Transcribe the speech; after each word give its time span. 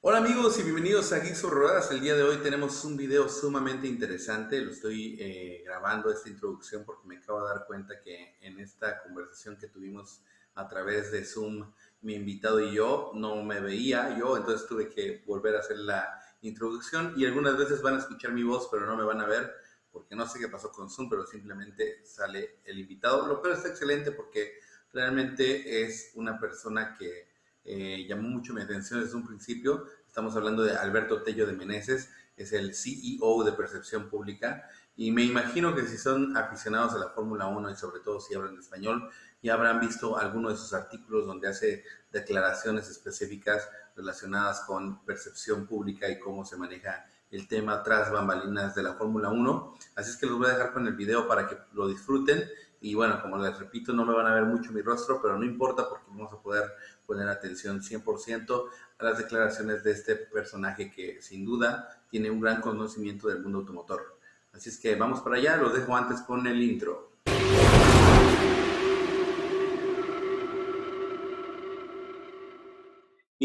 Hola 0.00 0.18
amigos 0.18 0.56
y 0.60 0.62
bienvenidos 0.62 1.12
a 1.12 1.18
Geeks 1.18 1.42
Rodadas. 1.42 1.90
El 1.90 2.00
día 2.00 2.14
de 2.14 2.22
hoy 2.22 2.36
tenemos 2.36 2.84
un 2.84 2.96
video 2.96 3.28
sumamente 3.28 3.88
interesante. 3.88 4.60
Lo 4.60 4.70
estoy 4.70 5.16
eh, 5.18 5.64
grabando 5.66 6.12
esta 6.12 6.28
introducción 6.28 6.84
porque 6.84 7.08
me 7.08 7.16
acabo 7.16 7.42
de 7.42 7.48
dar 7.48 7.66
cuenta 7.66 8.00
que 8.00 8.36
en 8.40 8.60
esta 8.60 9.02
conversación 9.02 9.56
que 9.56 9.66
tuvimos 9.66 10.22
a 10.54 10.68
través 10.68 11.10
de 11.10 11.24
Zoom, 11.24 11.72
mi 12.02 12.14
invitado 12.14 12.60
y 12.60 12.74
yo 12.74 13.10
no 13.16 13.42
me 13.42 13.58
veía 13.58 14.16
yo, 14.16 14.36
entonces 14.36 14.68
tuve 14.68 14.88
que 14.88 15.24
volver 15.26 15.56
a 15.56 15.60
hacer 15.60 15.78
la 15.78 16.08
introducción 16.42 17.14
y 17.16 17.26
algunas 17.26 17.58
veces 17.58 17.82
van 17.82 17.96
a 17.96 17.98
escuchar 17.98 18.30
mi 18.30 18.44
voz 18.44 18.68
pero 18.70 18.86
no 18.86 18.96
me 18.96 19.02
van 19.02 19.20
a 19.20 19.26
ver 19.26 19.52
porque 19.90 20.14
no 20.14 20.28
sé 20.28 20.38
qué 20.38 20.46
pasó 20.46 20.70
con 20.70 20.88
Zoom, 20.88 21.10
pero 21.10 21.26
simplemente 21.26 22.06
sale 22.06 22.60
el 22.66 22.78
invitado, 22.78 23.26
lo 23.26 23.40
cual 23.40 23.54
está 23.54 23.68
excelente 23.68 24.12
porque 24.12 24.60
realmente 24.92 25.82
es 25.82 26.12
una 26.14 26.38
persona 26.38 26.94
que 26.96 27.27
eh, 27.70 28.06
llamó 28.08 28.28
mucho 28.28 28.54
mi 28.54 28.62
atención 28.62 29.02
desde 29.02 29.14
un 29.14 29.26
principio. 29.26 29.84
Estamos 30.06 30.34
hablando 30.34 30.62
de 30.62 30.74
Alberto 30.74 31.22
Tello 31.22 31.46
de 31.46 31.52
Meneses, 31.52 32.08
es 32.34 32.54
el 32.54 32.74
CEO 32.74 33.44
de 33.44 33.52
Percepción 33.52 34.08
Pública 34.08 34.66
y 34.96 35.10
me 35.12 35.22
imagino 35.22 35.74
que 35.74 35.86
si 35.86 35.98
son 35.98 36.34
aficionados 36.34 36.94
a 36.94 36.98
la 36.98 37.10
Fórmula 37.10 37.46
1 37.46 37.70
y 37.70 37.76
sobre 37.76 38.00
todo 38.00 38.20
si 38.20 38.34
hablan 38.34 38.58
español, 38.58 39.10
ya 39.42 39.52
habrán 39.52 39.80
visto 39.80 40.16
algunos 40.16 40.52
de 40.52 40.58
sus 40.58 40.72
artículos 40.72 41.26
donde 41.26 41.46
hace 41.46 41.84
declaraciones 42.10 42.88
específicas 42.88 43.68
relacionadas 43.94 44.60
con 44.60 45.04
percepción 45.04 45.66
pública 45.66 46.08
y 46.08 46.18
cómo 46.18 46.46
se 46.46 46.56
maneja 46.56 47.04
el 47.30 47.46
tema 47.46 47.82
tras 47.82 48.10
bambalinas 48.10 48.74
de 48.74 48.82
la 48.82 48.94
Fórmula 48.94 49.28
1. 49.28 49.74
Así 49.94 50.10
es 50.10 50.16
que 50.16 50.24
los 50.24 50.38
voy 50.38 50.48
a 50.48 50.54
dejar 50.54 50.72
con 50.72 50.86
el 50.86 50.94
video 50.94 51.28
para 51.28 51.46
que 51.46 51.58
lo 51.74 51.86
disfruten. 51.86 52.48
Y 52.80 52.94
bueno, 52.94 53.20
como 53.20 53.38
les 53.38 53.58
repito, 53.58 53.92
no 53.92 54.04
me 54.04 54.14
van 54.14 54.26
a 54.26 54.34
ver 54.34 54.44
mucho 54.44 54.72
mi 54.72 54.82
rostro, 54.82 55.20
pero 55.20 55.36
no 55.36 55.44
importa 55.44 55.88
porque 55.88 56.06
vamos 56.08 56.32
a 56.32 56.40
poder 56.40 56.64
poner 57.06 57.28
atención 57.28 57.80
100% 57.80 58.68
a 58.98 59.04
las 59.04 59.18
declaraciones 59.18 59.82
de 59.82 59.92
este 59.92 60.16
personaje 60.16 60.90
que 60.90 61.20
sin 61.20 61.44
duda 61.44 62.02
tiene 62.10 62.30
un 62.30 62.40
gran 62.40 62.60
conocimiento 62.60 63.28
del 63.28 63.40
mundo 63.40 63.58
automotor. 63.58 64.18
Así 64.52 64.68
es 64.68 64.78
que 64.78 64.94
vamos 64.94 65.20
para 65.20 65.36
allá, 65.36 65.56
los 65.56 65.74
dejo 65.74 65.96
antes 65.96 66.20
con 66.22 66.46
el 66.46 66.62
intro. 66.62 67.07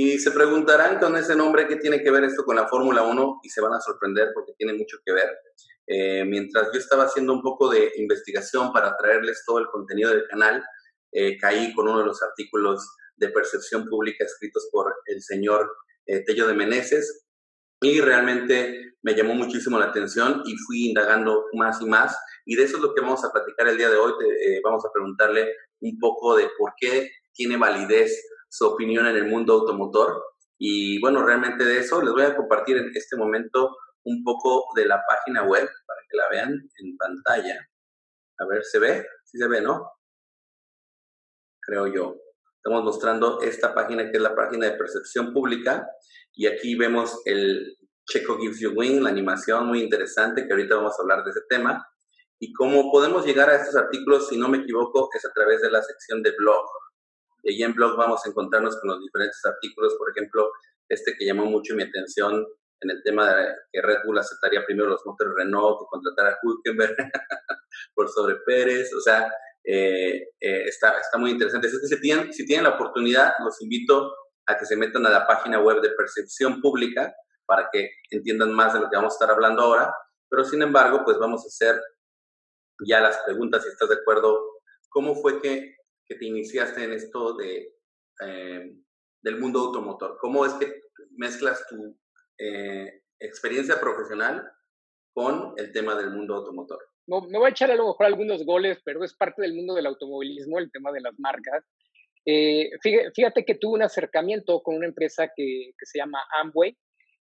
Y 0.05 0.19
se 0.19 0.31
preguntarán 0.31 0.99
con 0.99 1.15
ese 1.15 1.33
nombre 1.33 1.65
qué 1.65 1.77
tiene 1.77 2.03
que 2.03 2.11
ver 2.11 2.25
esto 2.25 2.43
con 2.43 2.57
la 2.57 2.67
Fórmula 2.67 3.03
1 3.03 3.39
y 3.41 3.49
se 3.49 3.61
van 3.61 3.73
a 3.73 3.79
sorprender 3.79 4.31
porque 4.33 4.51
tiene 4.57 4.73
mucho 4.73 4.97
que 5.05 5.13
ver. 5.13 5.29
Eh, 5.87 6.25
mientras 6.25 6.73
yo 6.73 6.79
estaba 6.79 7.05
haciendo 7.05 7.31
un 7.31 7.41
poco 7.41 7.69
de 7.69 7.89
investigación 7.95 8.73
para 8.73 8.97
traerles 8.97 9.43
todo 9.45 9.59
el 9.59 9.67
contenido 9.67 10.09
del 10.09 10.27
canal, 10.27 10.61
eh, 11.13 11.37
caí 11.37 11.73
con 11.73 11.87
uno 11.87 11.99
de 11.99 12.05
los 12.05 12.21
artículos 12.21 12.85
de 13.15 13.29
percepción 13.29 13.85
pública 13.85 14.25
escritos 14.25 14.67
por 14.73 14.93
el 15.05 15.21
señor 15.21 15.71
eh, 16.05 16.21
Tello 16.25 16.47
de 16.47 16.53
Meneses 16.53 17.25
y 17.79 18.01
realmente 18.01 18.97
me 19.03 19.15
llamó 19.15 19.35
muchísimo 19.35 19.79
la 19.79 19.85
atención 19.85 20.43
y 20.45 20.57
fui 20.67 20.89
indagando 20.89 21.45
más 21.53 21.81
y 21.81 21.85
más 21.85 22.13
y 22.45 22.57
de 22.57 22.63
eso 22.63 22.75
es 22.75 22.83
lo 22.83 22.93
que 22.93 22.99
vamos 22.99 23.23
a 23.23 23.31
platicar 23.31 23.69
el 23.69 23.77
día 23.77 23.89
de 23.89 23.95
hoy. 23.95 24.11
vamos 24.65 24.83
a 24.85 24.91
preguntarle 24.91 25.55
un 25.79 25.97
poco 25.97 26.35
de 26.35 26.49
por 26.57 26.73
qué 26.77 27.09
tiene 27.31 27.55
validez 27.55 28.21
su 28.53 28.67
opinión 28.67 29.07
en 29.07 29.15
el 29.15 29.25
mundo 29.25 29.53
automotor. 29.53 30.23
Y 30.59 31.01
bueno, 31.01 31.25
realmente 31.25 31.65
de 31.65 31.79
eso 31.79 32.01
les 32.03 32.13
voy 32.13 32.21
a 32.21 32.35
compartir 32.35 32.77
en 32.77 32.91
este 32.93 33.17
momento 33.17 33.75
un 34.03 34.23
poco 34.23 34.65
de 34.75 34.85
la 34.85 35.01
página 35.09 35.43
web 35.43 35.67
para 35.87 36.01
que 36.07 36.17
la 36.17 36.29
vean 36.29 36.51
en 36.51 36.97
pantalla. 36.97 37.67
A 38.37 38.45
ver, 38.45 38.63
¿se 38.63 38.77
ve? 38.77 39.07
Sí 39.23 39.39
se 39.39 39.47
ve, 39.47 39.59
¿no? 39.61 39.91
Creo 41.61 41.87
yo. 41.87 42.15
Estamos 42.57 42.83
mostrando 42.83 43.41
esta 43.41 43.73
página 43.73 44.11
que 44.11 44.17
es 44.17 44.21
la 44.21 44.35
página 44.35 44.67
de 44.67 44.77
percepción 44.77 45.33
pública 45.33 45.87
y 46.33 46.45
aquí 46.45 46.75
vemos 46.75 47.21
el 47.25 47.75
Checo 48.05 48.37
Gives 48.37 48.59
You 48.59 48.73
Win, 48.75 49.03
la 49.03 49.09
animación 49.09 49.65
muy 49.65 49.81
interesante 49.81 50.45
que 50.45 50.53
ahorita 50.53 50.75
vamos 50.75 50.93
a 50.97 51.01
hablar 51.01 51.23
de 51.23 51.31
ese 51.31 51.41
tema. 51.49 51.83
Y 52.39 52.53
cómo 52.53 52.91
podemos 52.91 53.25
llegar 53.25 53.49
a 53.49 53.55
estos 53.55 53.75
artículos, 53.75 54.27
si 54.27 54.37
no 54.37 54.47
me 54.47 54.59
equivoco, 54.59 55.09
es 55.11 55.25
a 55.25 55.31
través 55.33 55.61
de 55.61 55.71
la 55.71 55.81
sección 55.81 56.21
de 56.21 56.31
blog. 56.37 56.65
Y 57.43 57.61
en 57.61 57.73
blog 57.73 57.97
vamos 57.97 58.25
a 58.25 58.29
encontrarnos 58.29 58.79
con 58.79 58.89
los 58.91 59.01
diferentes 59.01 59.39
artículos, 59.45 59.93
por 59.97 60.09
ejemplo, 60.11 60.49
este 60.89 61.15
que 61.17 61.25
llamó 61.25 61.45
mucho 61.45 61.75
mi 61.75 61.83
atención 61.83 62.45
en 62.81 62.89
el 62.89 63.03
tema 63.03 63.33
de 63.33 63.53
que 63.71 63.81
Red 63.81 63.99
Bull 64.05 64.17
aceptaría 64.17 64.65
primero 64.65 64.89
los 64.89 65.05
motores 65.05 65.33
Renault 65.35 65.79
que 65.79 65.85
contratar 65.89 66.27
a 66.27 66.37
Hülkenberg 66.41 66.95
por 67.95 68.09
sobre 68.09 68.35
Pérez, 68.45 68.93
o 68.93 69.01
sea, 69.01 69.31
eh, 69.63 70.29
eh, 70.39 70.63
está, 70.65 70.99
está 70.99 71.17
muy 71.17 71.31
interesante. 71.31 71.67
Es 71.67 71.79
que 71.79 71.87
si 71.87 72.01
tienen, 72.01 72.33
si 72.33 72.45
tienen 72.45 72.65
la 72.65 72.75
oportunidad, 72.75 73.33
los 73.43 73.61
invito 73.61 74.13
a 74.45 74.57
que 74.57 74.65
se 74.65 74.75
metan 74.75 75.05
a 75.05 75.09
la 75.09 75.25
página 75.25 75.59
web 75.59 75.81
de 75.81 75.91
Percepción 75.91 76.61
Pública 76.61 77.13
para 77.45 77.69
que 77.71 77.89
entiendan 78.09 78.53
más 78.53 78.73
de 78.73 78.81
lo 78.81 78.89
que 78.89 78.95
vamos 78.95 79.13
a 79.13 79.15
estar 79.15 79.31
hablando 79.31 79.63
ahora, 79.63 79.93
pero 80.29 80.43
sin 80.43 80.61
embargo, 80.61 81.01
pues 81.05 81.17
vamos 81.17 81.43
a 81.43 81.47
hacer 81.47 81.81
ya 82.85 82.99
las 82.99 83.17
preguntas, 83.19 83.63
si 83.63 83.69
estás 83.69 83.89
de 83.89 83.95
acuerdo, 83.95 84.41
¿cómo 84.89 85.15
fue 85.15 85.41
que 85.41 85.75
que 86.07 86.15
te 86.15 86.25
iniciaste 86.25 86.83
en 86.83 86.93
esto 86.93 87.35
de, 87.35 87.75
eh, 88.25 88.75
del 89.21 89.39
mundo 89.39 89.59
automotor? 89.59 90.17
¿Cómo 90.19 90.45
es 90.45 90.53
que 90.53 90.81
mezclas 91.11 91.65
tu 91.67 91.97
eh, 92.37 93.03
experiencia 93.19 93.79
profesional 93.79 94.43
con 95.13 95.53
el 95.57 95.71
tema 95.71 95.95
del 95.95 96.11
mundo 96.11 96.35
automotor? 96.35 96.79
No, 97.05 97.21
me 97.21 97.37
voy 97.37 97.47
a 97.47 97.51
echar 97.51 97.69
a 97.71 97.75
lo 97.75 97.87
mejor 97.87 98.05
algunos 98.05 98.45
goles, 98.45 98.79
pero 98.85 99.03
es 99.03 99.13
parte 99.13 99.41
del 99.41 99.53
mundo 99.53 99.73
del 99.73 99.87
automovilismo, 99.87 100.59
el 100.59 100.71
tema 100.71 100.91
de 100.91 101.01
las 101.01 101.17
marcas. 101.19 101.65
Eh, 102.25 102.69
fíjate, 102.81 103.43
que 103.43 103.55
tuve 103.55 103.73
un 103.73 103.83
acercamiento 103.83 104.61
con 104.63 104.75
una 104.75 104.87
empresa 104.87 105.29
que, 105.35 105.71
que 105.77 105.85
se 105.85 105.97
llama 105.97 106.23
Amway 106.41 106.77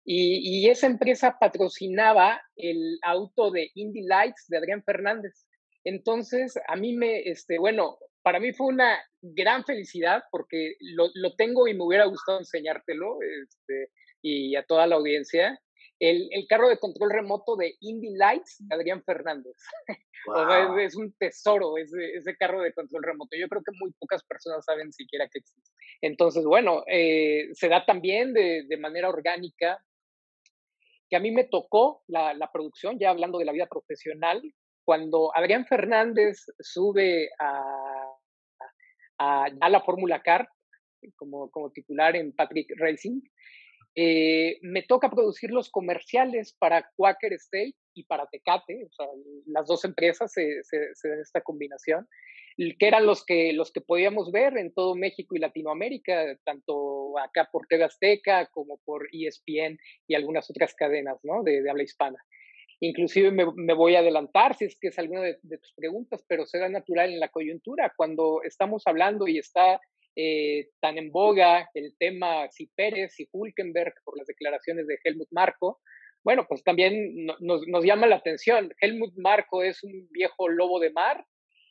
y, 0.04 0.64
y, 0.64 0.68
esa 0.68 0.86
empresa 0.86 1.38
patrocinaba 1.38 2.42
el 2.56 2.98
auto 3.02 3.50
de 3.50 3.70
Indy 3.74 4.02
Lights 4.02 4.46
de 4.48 4.58
Adrián 4.58 4.82
Fernández. 4.84 5.46
Entonces, 5.84 6.54
a 6.68 6.76
mí 6.76 6.94
me, 6.94 7.20
este, 7.20 7.58
bueno, 7.58 7.98
para 8.22 8.40
mí 8.40 8.52
fue 8.52 8.66
una 8.66 8.98
gran 9.22 9.64
felicidad 9.64 10.22
porque 10.30 10.74
lo, 10.80 11.08
lo 11.14 11.34
tengo 11.36 11.68
y 11.68 11.74
me 11.74 11.84
hubiera 11.84 12.04
gustado 12.04 12.38
enseñártelo 12.38 13.18
este, 13.22 13.90
y 14.22 14.56
a 14.56 14.64
toda 14.64 14.86
la 14.86 14.96
audiencia. 14.96 15.58
El, 15.98 16.28
el, 16.32 16.46
carro 16.46 16.68
de 16.68 16.78
control 16.78 17.10
remoto 17.10 17.56
de 17.56 17.74
Indy 17.80 18.14
Lights 18.16 18.56
de 18.60 18.74
Adrián 18.74 19.02
Fernández. 19.04 19.54
o 20.28 20.48
sea, 20.48 20.82
es, 20.82 20.96
un 20.96 21.12
tesoro 21.12 21.76
ese, 21.76 22.14
ese, 22.14 22.36
carro 22.36 22.62
de 22.62 22.72
control 22.72 23.02
remoto. 23.02 23.36
Yo 23.36 23.48
creo 23.48 23.62
que 23.62 23.76
muy 23.78 23.92
pocas 23.98 24.24
personas 24.24 24.64
saben 24.64 24.92
siquiera 24.92 25.28
que 25.28 25.40
existe. 25.40 25.70
Entonces, 26.00 26.44
bueno, 26.44 26.84
eh, 26.86 27.48
se 27.52 27.68
da 27.68 27.84
también 27.84 28.32
de, 28.32 28.64
de, 28.66 28.76
manera 28.78 29.10
orgánica 29.10 29.84
que 31.10 31.16
a 31.16 31.20
mí 31.20 31.30
me 31.32 31.44
tocó 31.44 32.02
la, 32.06 32.32
la 32.32 32.50
producción, 32.50 32.98
ya 32.98 33.10
hablando 33.10 33.38
de 33.38 33.44
la 33.44 33.52
vida 33.52 33.66
profesional, 33.66 34.42
cuando 34.90 35.30
Adrián 35.36 35.66
Fernández 35.66 36.46
sube 36.58 37.30
a 37.38 37.62
a, 39.20 39.68
la 39.68 39.80
Fórmula 39.82 40.22
Car 40.22 40.48
como, 41.16 41.50
como 41.50 41.70
titular 41.70 42.16
en 42.16 42.32
Patrick 42.32 42.72
Racing. 42.76 43.20
Eh, 43.94 44.58
me 44.62 44.82
toca 44.82 45.10
producir 45.10 45.50
los 45.50 45.70
comerciales 45.70 46.54
para 46.58 46.88
Quaker 46.96 47.32
State 47.34 47.74
y 47.94 48.04
para 48.04 48.26
Tecate, 48.26 48.86
o 48.86 48.92
sea, 48.92 49.06
las 49.46 49.66
dos 49.66 49.84
empresas 49.84 50.32
se, 50.32 50.62
se, 50.62 51.08
dan 51.08 51.20
esta 51.20 51.40
combinación, 51.40 52.06
que 52.56 52.86
eran 52.86 53.04
los 53.04 53.24
que, 53.24 53.52
los 53.52 53.72
que 53.72 53.80
podíamos 53.80 54.30
ver 54.30 54.56
en 54.58 54.72
todo 54.72 54.94
México 54.94 55.34
y 55.34 55.40
Latinoamérica, 55.40 56.36
tanto 56.44 57.18
acá 57.18 57.48
por 57.50 57.66
TV 57.66 57.84
Azteca 57.84 58.46
como 58.52 58.78
por 58.84 59.08
ESPN 59.12 59.76
y 60.06 60.14
algunas 60.14 60.48
otras 60.50 60.72
cadenas 60.74 61.18
¿no? 61.24 61.42
de, 61.42 61.60
de 61.60 61.70
habla 61.70 61.82
hispana. 61.82 62.18
Inclusive 62.80 63.30
me, 63.30 63.74
voy 63.74 63.94
a 63.94 63.98
adelantar 63.98 64.56
si 64.56 64.64
es 64.64 64.78
que 64.80 64.88
es 64.88 64.98
alguna 64.98 65.20
de, 65.20 65.58
tus 65.58 65.72
preguntas, 65.74 66.24
pero 66.26 66.46
será 66.46 66.68
natural 66.68 67.12
en 67.12 67.20
la 67.20 67.28
coyuntura. 67.28 67.92
Cuando 67.94 68.40
estamos 68.42 68.82
hablando 68.86 69.28
y 69.28 69.38
está 69.38 69.78
eh, 70.16 70.70
tan 70.80 70.96
en 70.96 71.12
boga 71.12 71.68
el 71.74 71.94
tema 71.98 72.48
si 72.50 72.68
Pérez, 72.74 73.20
y 73.20 73.28
Hulkenberg, 73.30 73.92
por 74.02 74.16
las 74.16 74.26
declaraciones 74.26 74.86
de 74.86 74.98
Helmut 75.04 75.28
Marco, 75.30 75.80
bueno, 76.24 76.46
pues 76.48 76.62
también 76.64 77.26
nos, 77.40 77.66
nos, 77.66 77.84
llama 77.84 78.06
la 78.06 78.16
atención. 78.16 78.72
Helmut 78.80 79.14
Marco 79.16 79.62
es 79.62 79.82
un 79.84 80.08
viejo 80.10 80.48
lobo 80.48 80.80
de 80.80 80.90
mar 80.90 81.24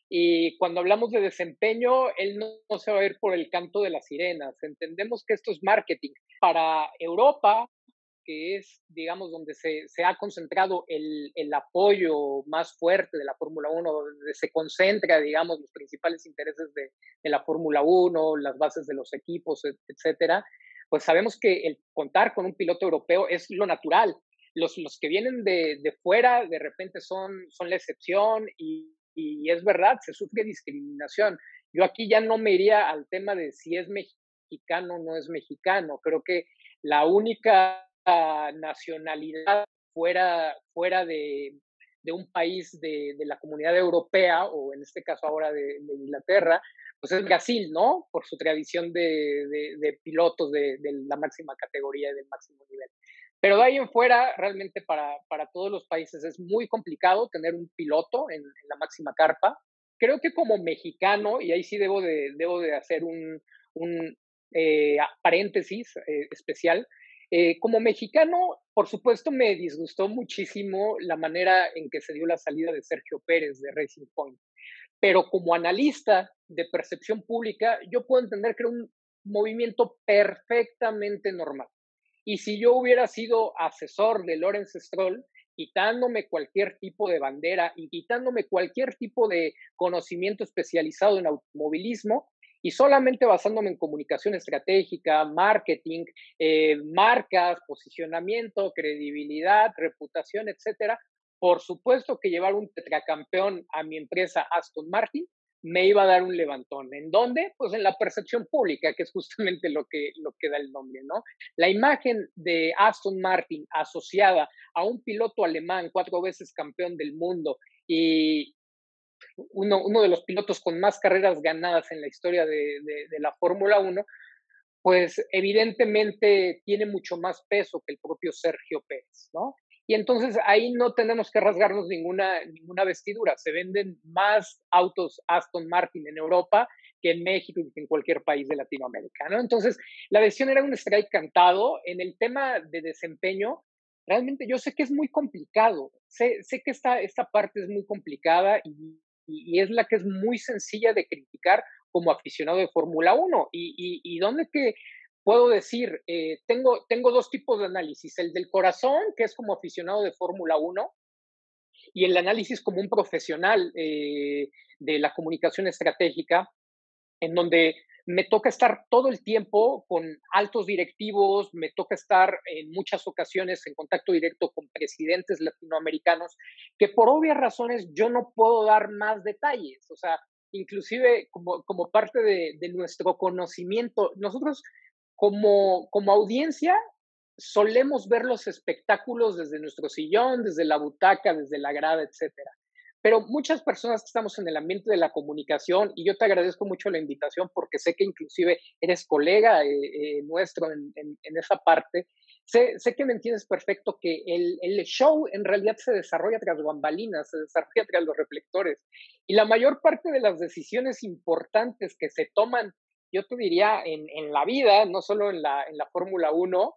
y 0.09 0.57
cuando 0.57 0.79
hablamos 0.79 1.11
de 1.11 1.21
desempeño, 1.21 2.09
él 2.17 2.37
no, 2.37 2.47
no, 2.67 2.79
se 2.79 2.91
va 2.91 2.99
a 2.99 3.05
ir 3.05 3.17
por 3.19 3.33
el 3.33 3.49
canto 3.49 3.81
de 3.81 3.91
las 3.91 4.07
sirenas. 4.07 4.55
Entendemos 4.63 5.23
que 5.25 5.35
esto 5.35 5.51
es 5.51 5.59
marketing. 5.61 6.11
Para 6.39 6.89
Europa, 6.97 7.69
que 8.29 8.57
es, 8.57 8.83
digamos, 8.89 9.31
donde 9.31 9.55
se, 9.55 9.87
se 9.87 10.03
ha 10.03 10.15
concentrado 10.15 10.85
el, 10.87 11.31
el, 11.33 11.51
apoyo 11.51 12.43
más 12.45 12.77
fuerte 12.77 13.17
de 13.17 13.25
la 13.25 13.33
Fórmula 13.33 13.71
1, 13.71 13.91
donde 13.91 14.35
se 14.35 14.51
concentra, 14.51 15.19
digamos, 15.19 15.59
los 15.59 15.71
principales 15.71 16.27
intereses 16.27 16.71
de, 16.75 16.91
de 17.23 17.29
la 17.31 17.41
Fórmula 17.41 17.81
1, 17.81 18.37
las 18.37 18.55
bases 18.59 18.85
de 18.85 18.93
los 18.93 19.11
equipos, 19.13 19.63
etcétera, 19.87 20.45
pues 20.89 21.03
sabemos 21.03 21.39
que 21.39 21.61
el 21.65 21.79
contar 21.91 22.35
con 22.35 22.45
un 22.45 22.53
piloto 22.53 22.85
europeo 22.85 23.27
es 23.27 23.47
lo 23.49 23.65
natural. 23.65 24.15
Los, 24.53 24.77
los 24.77 24.99
que 24.99 25.07
vienen 25.07 25.43
de, 25.43 25.79
de 25.81 25.91
fuera 26.03 26.45
de 26.45 26.59
repente 26.59 27.01
son, 27.01 27.31
son 27.49 27.71
la 27.71 27.77
excepción 27.77 28.45
y, 28.59 28.93
y 29.15 29.49
es 29.49 29.63
verdad, 29.63 29.97
se 30.01 30.13
sufre 30.13 30.43
discriminación. 30.43 31.35
Yo 31.73 31.83
aquí 31.83 32.07
ya 32.07 32.21
no 32.21 32.37
me 32.37 32.51
iría 32.51 32.91
al 32.91 33.07
tema 33.09 33.33
de 33.33 33.51
si 33.53 33.75
es 33.75 33.89
mexicano 33.89 34.19
mexicano 34.49 34.99
no 34.99 35.15
es 35.15 35.29
mexicano. 35.29 35.99
Creo 36.03 36.21
que 36.23 36.45
la 36.81 37.05
única 37.05 37.88
nacionalidad 38.53 39.65
fuera, 39.93 40.55
fuera 40.73 41.05
de, 41.05 41.55
un 42.11 42.31
país 42.31 42.79
de, 42.81 43.15
la 43.25 43.37
comunidad 43.37 43.77
europea, 43.77 44.45
o 44.45 44.73
en 44.73 44.81
este 44.81 45.03
caso 45.03 45.27
ahora 45.27 45.51
de, 45.51 45.77
Inglaterra, 45.93 46.61
pues 46.99 47.11
es 47.11 47.23
Brasil, 47.23 47.69
¿no? 47.71 48.07
Por 48.11 48.25
su 48.25 48.35
tradición 48.37 48.91
de, 48.91 49.99
pilotos 50.03 50.51
de, 50.51 50.77
la 51.07 51.17
máxima 51.17 51.55
categoría 51.55 52.11
y 52.11 52.15
del 52.15 52.27
máximo 52.27 52.65
nivel. 52.69 52.89
Pero 53.41 53.57
de 53.57 53.63
ahí 53.63 53.77
en 53.77 53.89
fuera, 53.89 54.35
realmente 54.37 54.81
para, 54.81 55.17
todos 55.53 55.71
los 55.71 55.87
países 55.87 56.23
es 56.23 56.39
muy 56.39 56.67
complicado 56.67 57.29
tener 57.31 57.53
un 57.53 57.69
piloto 57.75 58.29
en, 58.29 58.43
la 58.43 58.75
máxima 58.77 59.13
carpa. 59.15 59.57
Creo 59.97 60.19
que 60.19 60.33
como 60.33 60.57
mexicano, 60.57 61.41
y 61.41 61.51
ahí 61.51 61.63
sí 61.63 61.77
debo 61.77 62.01
de, 62.01 62.31
debo 62.37 62.59
de 62.59 62.75
hacer 62.75 63.03
un, 63.03 63.41
eh, 64.53 64.97
paréntesis 65.21 65.95
eh, 66.07 66.27
especial, 66.31 66.87
eh, 67.31 67.59
como 67.59 67.79
mexicano, 67.79 68.37
por 68.73 68.87
supuesto, 68.87 69.29
me 69.29 69.55
disgustó 69.55 70.07
muchísimo 70.07 70.97
la 70.99 71.15
manera 71.15 71.67
en 71.75 71.89
que 71.89 72.01
se 72.01 72.13
dio 72.13 72.25
la 72.25 72.37
salida 72.37 72.71
de 72.71 72.81
Sergio 72.81 73.21
Pérez 73.25 73.61
de 73.61 73.71
Racing 73.71 74.07
Point. 74.15 74.39
Pero 74.99 75.29
como 75.29 75.53
analista 75.53 76.31
de 76.47 76.65
percepción 76.65 77.21
pública, 77.21 77.79
yo 77.91 78.05
puedo 78.05 78.23
entender 78.23 78.55
que 78.55 78.63
era 78.63 78.69
un 78.69 78.91
movimiento 79.25 79.97
perfectamente 80.05 81.31
normal. 81.31 81.67
Y 82.25 82.37
si 82.37 82.59
yo 82.59 82.75
hubiera 82.75 83.07
sido 83.07 83.53
asesor 83.59 84.25
de 84.25 84.37
Lorenz 84.37 84.73
Stroll, 84.75 85.23
quitándome 85.55 86.27
cualquier 86.27 86.77
tipo 86.79 87.09
de 87.09 87.19
bandera 87.19 87.73
y 87.75 87.89
quitándome 87.89 88.45
cualquier 88.45 88.95
tipo 88.95 89.27
de 89.27 89.53
conocimiento 89.75 90.43
especializado 90.43 91.19
en 91.19 91.27
automovilismo, 91.27 92.29
y 92.61 92.71
solamente 92.71 93.25
basándome 93.25 93.69
en 93.69 93.77
comunicación 93.77 94.35
estratégica, 94.35 95.25
marketing, 95.25 96.05
eh, 96.37 96.77
marcas, 96.93 97.59
posicionamiento, 97.67 98.71
credibilidad, 98.73 99.71
reputación, 99.77 100.49
etcétera, 100.49 100.99
por 101.39 101.61
supuesto 101.61 102.19
que 102.21 102.29
llevar 102.29 102.53
un 102.53 102.69
tetracampeón 102.73 103.65
a 103.71 103.83
mi 103.83 103.97
empresa 103.97 104.45
Aston 104.51 104.89
Martin 104.89 105.25
me 105.61 105.87
iba 105.87 106.03
a 106.03 106.07
dar 106.07 106.23
un 106.23 106.35
levantón. 106.35 106.93
¿En 106.93 107.11
dónde? 107.11 107.53
Pues 107.57 107.73
en 107.73 107.83
la 107.83 107.95
percepción 107.97 108.47
pública, 108.49 108.93
que 108.93 109.03
es 109.03 109.11
justamente 109.11 109.69
lo 109.69 109.85
que, 109.85 110.11
lo 110.17 110.33
que 110.39 110.49
da 110.49 110.57
el 110.57 110.71
nombre, 110.71 111.01
¿no? 111.03 111.23
La 111.57 111.69
imagen 111.69 112.29
de 112.35 112.73
Aston 112.77 113.19
Martin 113.19 113.65
asociada 113.71 114.49
a 114.73 114.85
un 114.85 115.01
piloto 115.03 115.43
alemán, 115.43 115.89
cuatro 115.91 116.21
veces 116.21 116.53
campeón 116.53 116.97
del 116.97 117.13
mundo 117.13 117.57
y, 117.87 118.55
uno, 119.35 119.83
uno, 119.83 120.01
de 120.01 120.07
los 120.07 120.23
pilotos 120.23 120.59
con 120.59 120.79
más 120.79 120.99
carreras 120.99 121.41
ganadas 121.41 121.91
en 121.91 122.01
la 122.01 122.07
historia 122.07 122.45
de, 122.45 122.79
de, 122.83 123.19
la 123.19 123.33
Fórmula 123.39 123.79
1, 123.79 124.05
pues 124.81 125.25
evidentemente 125.31 126.61
tiene 126.65 126.85
mucho 126.85 127.17
más 127.17 127.45
peso 127.49 127.83
que 127.85 127.93
el 127.93 127.99
propio 127.99 128.31
Sergio 128.31 128.83
Pérez, 128.87 129.29
¿no? 129.33 129.55
Y 129.89 129.95
entonces 129.95 130.37
ahí 130.45 130.71
no 130.71 130.93
tenemos 130.93 131.31
que 131.31 131.39
rasgarnos 131.39 131.87
ninguna, 131.87 132.45
ninguna 132.45 132.83
vestidura. 132.83 133.35
Se 133.37 133.51
venden 133.51 133.99
más 134.03 134.61
autos 134.69 135.19
Aston 135.27 135.67
Martin 135.67 136.07
en 136.07 136.15
Europa 136.15 136.67
que 137.01 137.09
en 137.09 137.23
México 137.23 137.59
y 137.59 137.71
que 137.71 137.81
en 137.81 137.87
cualquier 137.87 138.21
país 138.21 138.47
de 138.47 138.55
Latinoamérica, 138.55 139.29
¿no? 139.29 139.39
Entonces, 139.39 139.79
la 140.11 140.19
decisión 140.19 140.49
era 140.49 140.63
un 140.63 140.73
strike 140.73 141.09
cantado. 141.09 141.79
En 141.85 142.01
el 142.01 142.15
tema 142.19 142.59
de 142.59 142.81
desempeño, 142.81 143.63
realmente 144.05 144.45
yo 144.47 144.59
sé 144.59 144.75
que 144.75 144.83
es 144.83 144.91
muy 144.91 145.07
complicado. 145.07 145.91
Sé, 146.07 146.43
sé 146.43 146.61
que 146.61 146.69
esta, 146.69 147.01
esta 147.01 147.25
parte 147.25 147.63
es 147.63 147.69
muy 147.69 147.83
complicada 147.83 148.61
y, 148.63 148.99
y, 149.29 149.59
es 149.59 149.69
la 149.69 149.85
que 149.85 149.97
es 149.97 150.05
muy 150.05 150.37
sencilla 150.37 150.93
de 150.93 151.05
criticar 151.05 151.63
como 151.91 152.11
aficionado 152.11 152.57
de 152.57 152.69
Fórmula 152.69 153.13
1. 153.13 153.49
Y, 153.51 154.01
y, 154.03 154.19
donde 154.19 154.47
que 154.51 154.73
puedo 155.23 155.49
decir, 155.49 156.01
eh, 156.07 156.39
tengo, 156.47 156.85
tengo 156.87 157.11
dos 157.11 157.29
tipos 157.29 157.59
de 157.59 157.65
análisis, 157.65 158.17
el 158.17 158.33
del 158.33 158.49
corazón, 158.49 158.99
que 159.15 159.23
es 159.23 159.35
como 159.35 159.53
aficionado 159.53 160.03
de 160.03 160.13
Fórmula 160.13 160.57
1, 160.57 160.91
y 161.93 162.05
el 162.05 162.17
análisis 162.17 162.61
como 162.61 162.81
un 162.81 162.89
profesional 162.89 163.71
eh, 163.75 164.49
de 164.79 164.99
la 164.99 165.13
comunicación 165.13 165.67
estratégica, 165.67 166.49
en 167.21 167.35
donde 167.35 167.75
me 168.05 168.23
toca 168.23 168.49
estar 168.49 168.85
todo 168.89 169.09
el 169.09 169.23
tiempo 169.23 169.85
con 169.87 170.03
altos 170.33 170.65
directivos, 170.65 171.49
me 171.53 171.71
toca 171.75 171.95
estar 171.95 172.39
en 172.45 172.71
muchas 172.71 173.07
ocasiones 173.07 173.65
en 173.67 173.73
contacto 173.73 174.11
directo 174.11 174.51
con 174.51 174.67
presidentes 174.69 175.39
latinoamericanos, 175.39 176.37
que 176.77 176.89
por 176.89 177.09
obvias 177.09 177.37
razones 177.37 177.87
yo 177.93 178.09
no 178.09 178.31
puedo 178.35 178.65
dar 178.65 178.89
más 178.91 179.23
detalles, 179.23 179.89
o 179.91 179.95
sea, 179.95 180.19
inclusive 180.51 181.27
como, 181.31 181.63
como 181.63 181.89
parte 181.91 182.21
de, 182.21 182.69
nuestro 182.73 183.17
conocimiento, 183.17 184.11
nosotros 184.15 184.63
como, 185.15 185.87
como 185.89 186.11
audiencia 186.11 186.75
solemos 187.37 188.07
ver 188.07 188.25
los 188.25 188.47
espectáculos 188.47 189.37
desde 189.37 189.59
nuestro 189.59 189.89
sillón, 189.89 190.43
desde 190.43 190.65
la 190.65 190.77
butaca, 190.77 191.33
desde 191.33 191.57
la 191.57 191.71
grada, 191.71 192.03
etcétera. 192.03 192.51
Pero 193.01 193.21
muchas 193.21 193.61
personas 193.63 194.01
que 194.01 194.07
estamos 194.07 194.37
en 194.39 194.47
el 194.47 194.57
ambiente 194.57 194.91
de 194.91 194.97
la 194.97 195.11
comunicación, 195.11 195.91
y 195.95 196.05
yo 196.05 196.15
te 196.17 196.25
agradezco 196.25 196.65
mucho 196.65 196.89
la 196.89 196.97
invitación 196.97 197.49
porque 197.53 197.79
sé 197.79 197.93
que 197.93 198.03
inclusive 198.03 198.59
eres 198.81 199.05
colega 199.05 199.63
eh, 199.63 199.69
eh, 199.69 200.21
nuestro 200.23 200.71
en, 200.71 200.91
en, 200.95 201.37
esa 201.37 201.57
parte, 201.57 202.07
sé, 202.43 202.73
sé, 202.77 202.95
que 202.95 203.05
me 203.05 203.13
entiendes 203.13 203.45
perfecto 203.45 203.97
que 204.01 204.21
el, 204.25 204.59
el, 204.61 204.83
show 204.83 205.27
en 205.31 205.45
realidad 205.45 205.77
se 205.77 205.93
desarrolla 205.93 206.39
tras 206.39 206.61
bambalinas, 206.61 207.29
se 207.29 207.37
desarrolla 207.37 207.85
tras 207.87 208.03
los 208.03 208.17
reflectores. 208.17 208.83
Y 209.27 209.35
la 209.35 209.45
mayor 209.45 209.79
parte 209.81 210.11
de 210.11 210.19
las 210.19 210.39
decisiones 210.39 211.03
importantes 211.03 211.95
que 211.97 212.09
se 212.09 212.29
toman, 212.33 212.73
yo 213.13 213.25
te 213.25 213.37
diría, 213.37 213.81
en, 213.85 214.07
en 214.09 214.33
la 214.33 214.43
vida, 214.43 214.85
no 214.85 215.01
solo 215.01 215.29
en 215.29 215.41
la, 215.41 215.63
en 215.63 215.77
la 215.77 215.87
Fórmula 215.87 216.31
1, 216.31 216.75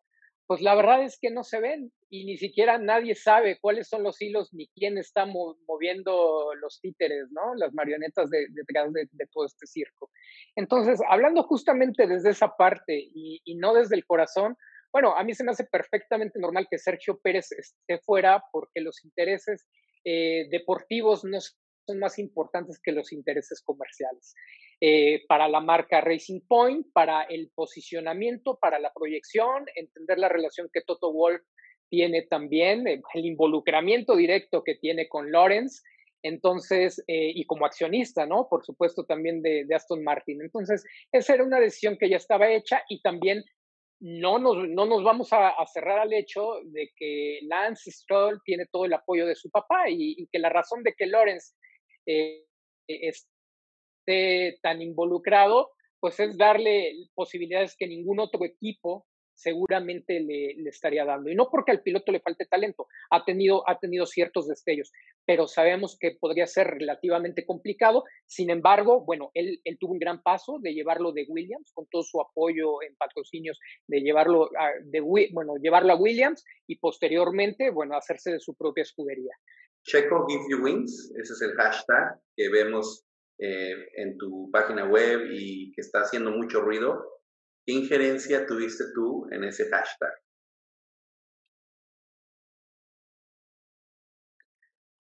pues 0.52 0.60
la 0.60 0.74
verdad 0.74 1.02
es 1.02 1.18
que 1.18 1.30
no 1.30 1.44
se 1.44 1.60
ven 1.60 1.90
y 2.10 2.26
ni 2.26 2.36
siquiera 2.36 2.76
nadie 2.76 3.14
sabe 3.14 3.58
cuáles 3.58 3.88
son 3.88 4.02
los 4.02 4.20
hilos 4.20 4.52
ni 4.52 4.68
quién 4.68 4.98
está 4.98 5.24
moviendo 5.24 6.52
los 6.60 6.78
títeres, 6.78 7.28
¿no? 7.30 7.54
Las 7.54 7.72
marionetas 7.72 8.28
detrás 8.28 8.92
de, 8.92 9.08
todo 9.32 9.46
este 9.46 9.66
circo. 9.66 10.10
Entonces, 10.54 11.00
hablando 11.08 11.42
justamente 11.44 12.06
desde 12.06 12.28
esa 12.28 12.54
parte 12.54 13.02
y, 13.14 13.40
no 13.56 13.72
desde 13.72 13.96
el 13.96 14.04
corazón, 14.04 14.58
bueno, 14.92 15.16
a 15.16 15.24
mí 15.24 15.32
se 15.32 15.42
me 15.42 15.52
hace 15.52 15.64
perfectamente 15.64 16.38
normal 16.38 16.66
que 16.70 16.76
Sergio 16.76 17.18
Pérez 17.18 17.50
esté 17.52 17.96
fuera 18.04 18.44
porque 18.52 18.82
los 18.82 19.02
intereses 19.06 19.66
eh, 20.04 20.48
deportivos 20.50 21.24
no 21.24 21.38
son 21.86 21.98
más 21.98 22.18
importantes 22.18 22.80
que 22.82 22.92
los 22.92 23.12
intereses 23.12 23.62
comerciales. 23.62 24.34
Eh, 24.80 25.22
para 25.28 25.48
la 25.48 25.60
marca 25.60 26.00
Racing 26.00 26.40
Point, 26.48 26.86
para 26.92 27.22
el 27.24 27.50
posicionamiento, 27.54 28.58
para 28.60 28.78
la 28.78 28.92
proyección, 28.92 29.64
entender 29.74 30.18
la 30.18 30.28
relación 30.28 30.68
que 30.72 30.82
Toto 30.82 31.12
Wolf 31.12 31.42
tiene 31.88 32.22
también, 32.22 32.86
eh, 32.88 33.02
el 33.14 33.26
involucramiento 33.26 34.16
directo 34.16 34.62
que 34.64 34.76
tiene 34.76 35.08
con 35.08 35.30
Lawrence, 35.30 35.82
entonces, 36.22 37.02
eh, 37.08 37.32
y 37.34 37.44
como 37.46 37.66
accionista, 37.66 38.26
¿no? 38.26 38.46
Por 38.48 38.64
supuesto, 38.64 39.04
también 39.04 39.42
de, 39.42 39.66
Aston 39.74 40.04
Martin. 40.04 40.40
Entonces, 40.40 40.84
esa 41.10 41.34
era 41.34 41.44
una 41.44 41.58
decisión 41.58 41.96
que 41.98 42.08
ya 42.08 42.16
estaba 42.16 42.50
hecha 42.50 42.82
y 42.88 43.02
también 43.02 43.42
no 44.00 44.38
nos, 44.38 44.68
no 44.68 44.86
nos 44.86 45.04
vamos 45.04 45.28
a, 45.32 45.54
cerrar 45.72 46.00
al 46.00 46.12
hecho 46.12 46.60
de 46.64 46.90
que 46.96 47.40
Lance 47.42 47.90
Stroll 47.90 48.40
tiene 48.44 48.66
todo 48.70 48.84
el 48.84 48.92
apoyo 48.94 49.26
de 49.26 49.36
su 49.36 49.48
papá 49.50 49.88
y, 49.88 50.26
que 50.32 50.38
la 50.38 50.48
razón 50.48 50.82
de 50.82 50.94
que 50.96 51.06
Lawrence 51.06 51.54
eh, 52.06 52.44
esté 52.86 54.58
tan 54.62 54.82
involucrado, 54.82 55.70
pues 56.00 56.18
es 56.20 56.36
darle 56.36 56.92
posibilidades 57.14 57.76
que 57.76 57.86
ningún 57.86 58.18
otro 58.20 58.44
equipo 58.44 59.06
seguramente 59.34 60.20
le, 60.20 60.52
estaría 60.68 61.04
dando. 61.04 61.30
Y 61.30 61.34
no 61.34 61.48
porque 61.50 61.72
al 61.72 61.82
piloto 61.82 62.12
le 62.12 62.20
falte 62.20 62.46
talento, 62.46 62.86
ha 63.10 63.24
tenido, 63.24 63.68
ha 63.68 63.78
tenido 63.78 64.06
ciertos 64.06 64.46
destellos, 64.46 64.92
pero 65.24 65.48
sabemos 65.48 65.96
que 65.98 66.12
podría 66.12 66.46
ser 66.46 66.68
relativamente 66.68 67.44
complicado. 67.44 68.04
Sin 68.26 68.50
embargo, 68.50 69.04
bueno, 69.04 69.30
él, 69.34 69.60
él 69.64 69.78
tuvo 69.78 69.92
un 69.92 69.98
gran 69.98 70.22
paso 70.22 70.58
de 70.60 70.74
llevarlo 70.74 71.12
de 71.12 71.26
Williams, 71.28 71.72
con 71.72 71.86
todo 71.86 72.02
su 72.02 72.20
apoyo 72.20 72.82
en 72.82 72.94
patrocinios, 72.96 73.58
de 73.86 74.00
llevarlo 74.00 74.50
a, 74.58 74.70
de, 74.84 75.00
bueno, 75.00 75.56
llevarlo 75.56 75.92
a 75.92 75.96
Williams 75.96 76.44
y 76.66 76.76
posteriormente, 76.76 77.70
bueno, 77.70 77.96
hacerse 77.96 78.32
de 78.32 78.40
su 78.40 78.54
propia 78.54 78.82
escudería. 78.82 79.34
Checo 79.84 80.26
Give 80.28 80.44
You 80.50 80.62
Wings, 80.62 81.12
ese 81.16 81.32
es 81.32 81.42
el 81.42 81.52
hashtag 81.54 82.20
que 82.36 82.48
vemos 82.48 83.04
eh, 83.38 83.74
en 83.96 84.16
tu 84.18 84.50
página 84.52 84.84
web 84.84 85.28
y 85.32 85.72
que 85.72 85.80
está 85.80 86.00
haciendo 86.00 86.30
mucho 86.30 86.60
ruido. 86.60 87.20
¿Qué 87.66 87.72
injerencia 87.72 88.46
tuviste 88.46 88.84
tú 88.94 89.26
en 89.32 89.44
ese 89.44 89.68
hashtag? 89.68 90.12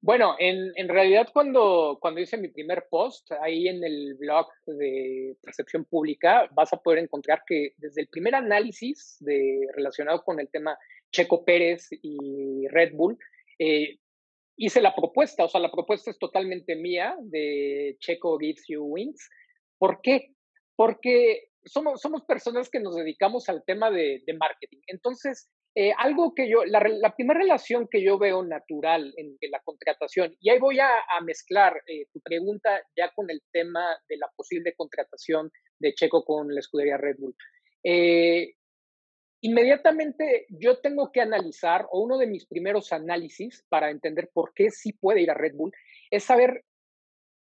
Bueno, 0.06 0.36
en, 0.38 0.70
en, 0.76 0.88
realidad 0.88 1.28
cuando, 1.32 1.98
cuando 2.00 2.20
hice 2.20 2.36
mi 2.36 2.46
primer 2.46 2.86
post, 2.88 3.32
ahí 3.40 3.66
en 3.66 3.82
el 3.82 4.14
blog 4.14 4.46
de 4.66 5.36
Percepción 5.42 5.84
Pública, 5.84 6.48
vas 6.52 6.72
a 6.72 6.76
poder 6.76 7.00
encontrar 7.00 7.42
que 7.44 7.72
desde 7.78 8.02
el 8.02 8.08
primer 8.08 8.36
análisis 8.36 9.16
de, 9.18 9.66
relacionado 9.74 10.22
con 10.22 10.38
el 10.38 10.48
tema 10.48 10.78
Checo 11.10 11.44
Pérez 11.44 11.88
y 11.90 12.68
Red 12.68 12.92
Bull, 12.94 13.18
eh, 13.58 13.98
hice 14.56 14.80
la 14.80 14.94
propuesta, 14.94 15.44
o 15.44 15.48
sea, 15.48 15.60
la 15.60 15.70
propuesta 15.70 16.10
es 16.10 16.18
totalmente 16.18 16.76
mía 16.76 17.16
de 17.20 17.96
Checo 18.00 18.38
Gives 18.38 18.64
You 18.68 18.82
Wings. 18.84 19.28
¿Por 19.78 20.00
qué? 20.00 20.34
Porque 20.74 21.48
somos, 21.64 22.00
somos 22.00 22.22
personas 22.24 22.70
que 22.70 22.80
nos 22.80 22.96
dedicamos 22.96 23.48
al 23.48 23.64
tema 23.64 23.90
de, 23.90 24.22
marketing. 24.38 24.78
Entonces, 24.86 25.50
eh, 25.74 25.92
algo 25.98 26.34
que 26.34 26.48
yo, 26.48 26.64
la, 26.64 26.80
primera 27.14 27.40
relación 27.40 27.86
que 27.90 28.02
yo 28.02 28.18
veo 28.18 28.42
natural 28.42 29.12
en, 29.16 29.36
la 29.50 29.60
contratación, 29.60 30.34
y 30.40 30.50
ahí 30.50 30.58
voy 30.58 30.80
a, 30.80 30.90
mezclar 31.24 31.82
eh, 31.86 32.06
tu 32.12 32.20
pregunta 32.20 32.82
ya 32.96 33.12
con 33.14 33.30
el 33.30 33.42
tema 33.52 33.84
de 34.08 34.16
la 34.16 34.30
posible 34.36 34.74
contratación 34.74 35.50
de 35.78 35.94
Checo 35.94 36.24
con 36.24 36.52
la 36.54 36.60
escudería 36.60 36.96
Red 36.96 37.16
Bull. 37.18 37.36
Eh, 37.84 38.54
inmediatamente 39.46 40.46
yo 40.48 40.80
tengo 40.80 41.12
que 41.12 41.20
analizar, 41.20 41.86
o 41.92 42.00
uno 42.00 42.18
de 42.18 42.26
mis 42.26 42.46
primeros 42.46 42.92
análisis 42.92 43.64
para 43.68 43.90
entender 43.90 44.28
por 44.32 44.52
qué 44.54 44.70
sí 44.70 44.92
puede 44.92 45.22
ir 45.22 45.30
a 45.30 45.34
Red 45.34 45.54
Bull, 45.54 45.72
es 46.10 46.24
saber 46.24 46.64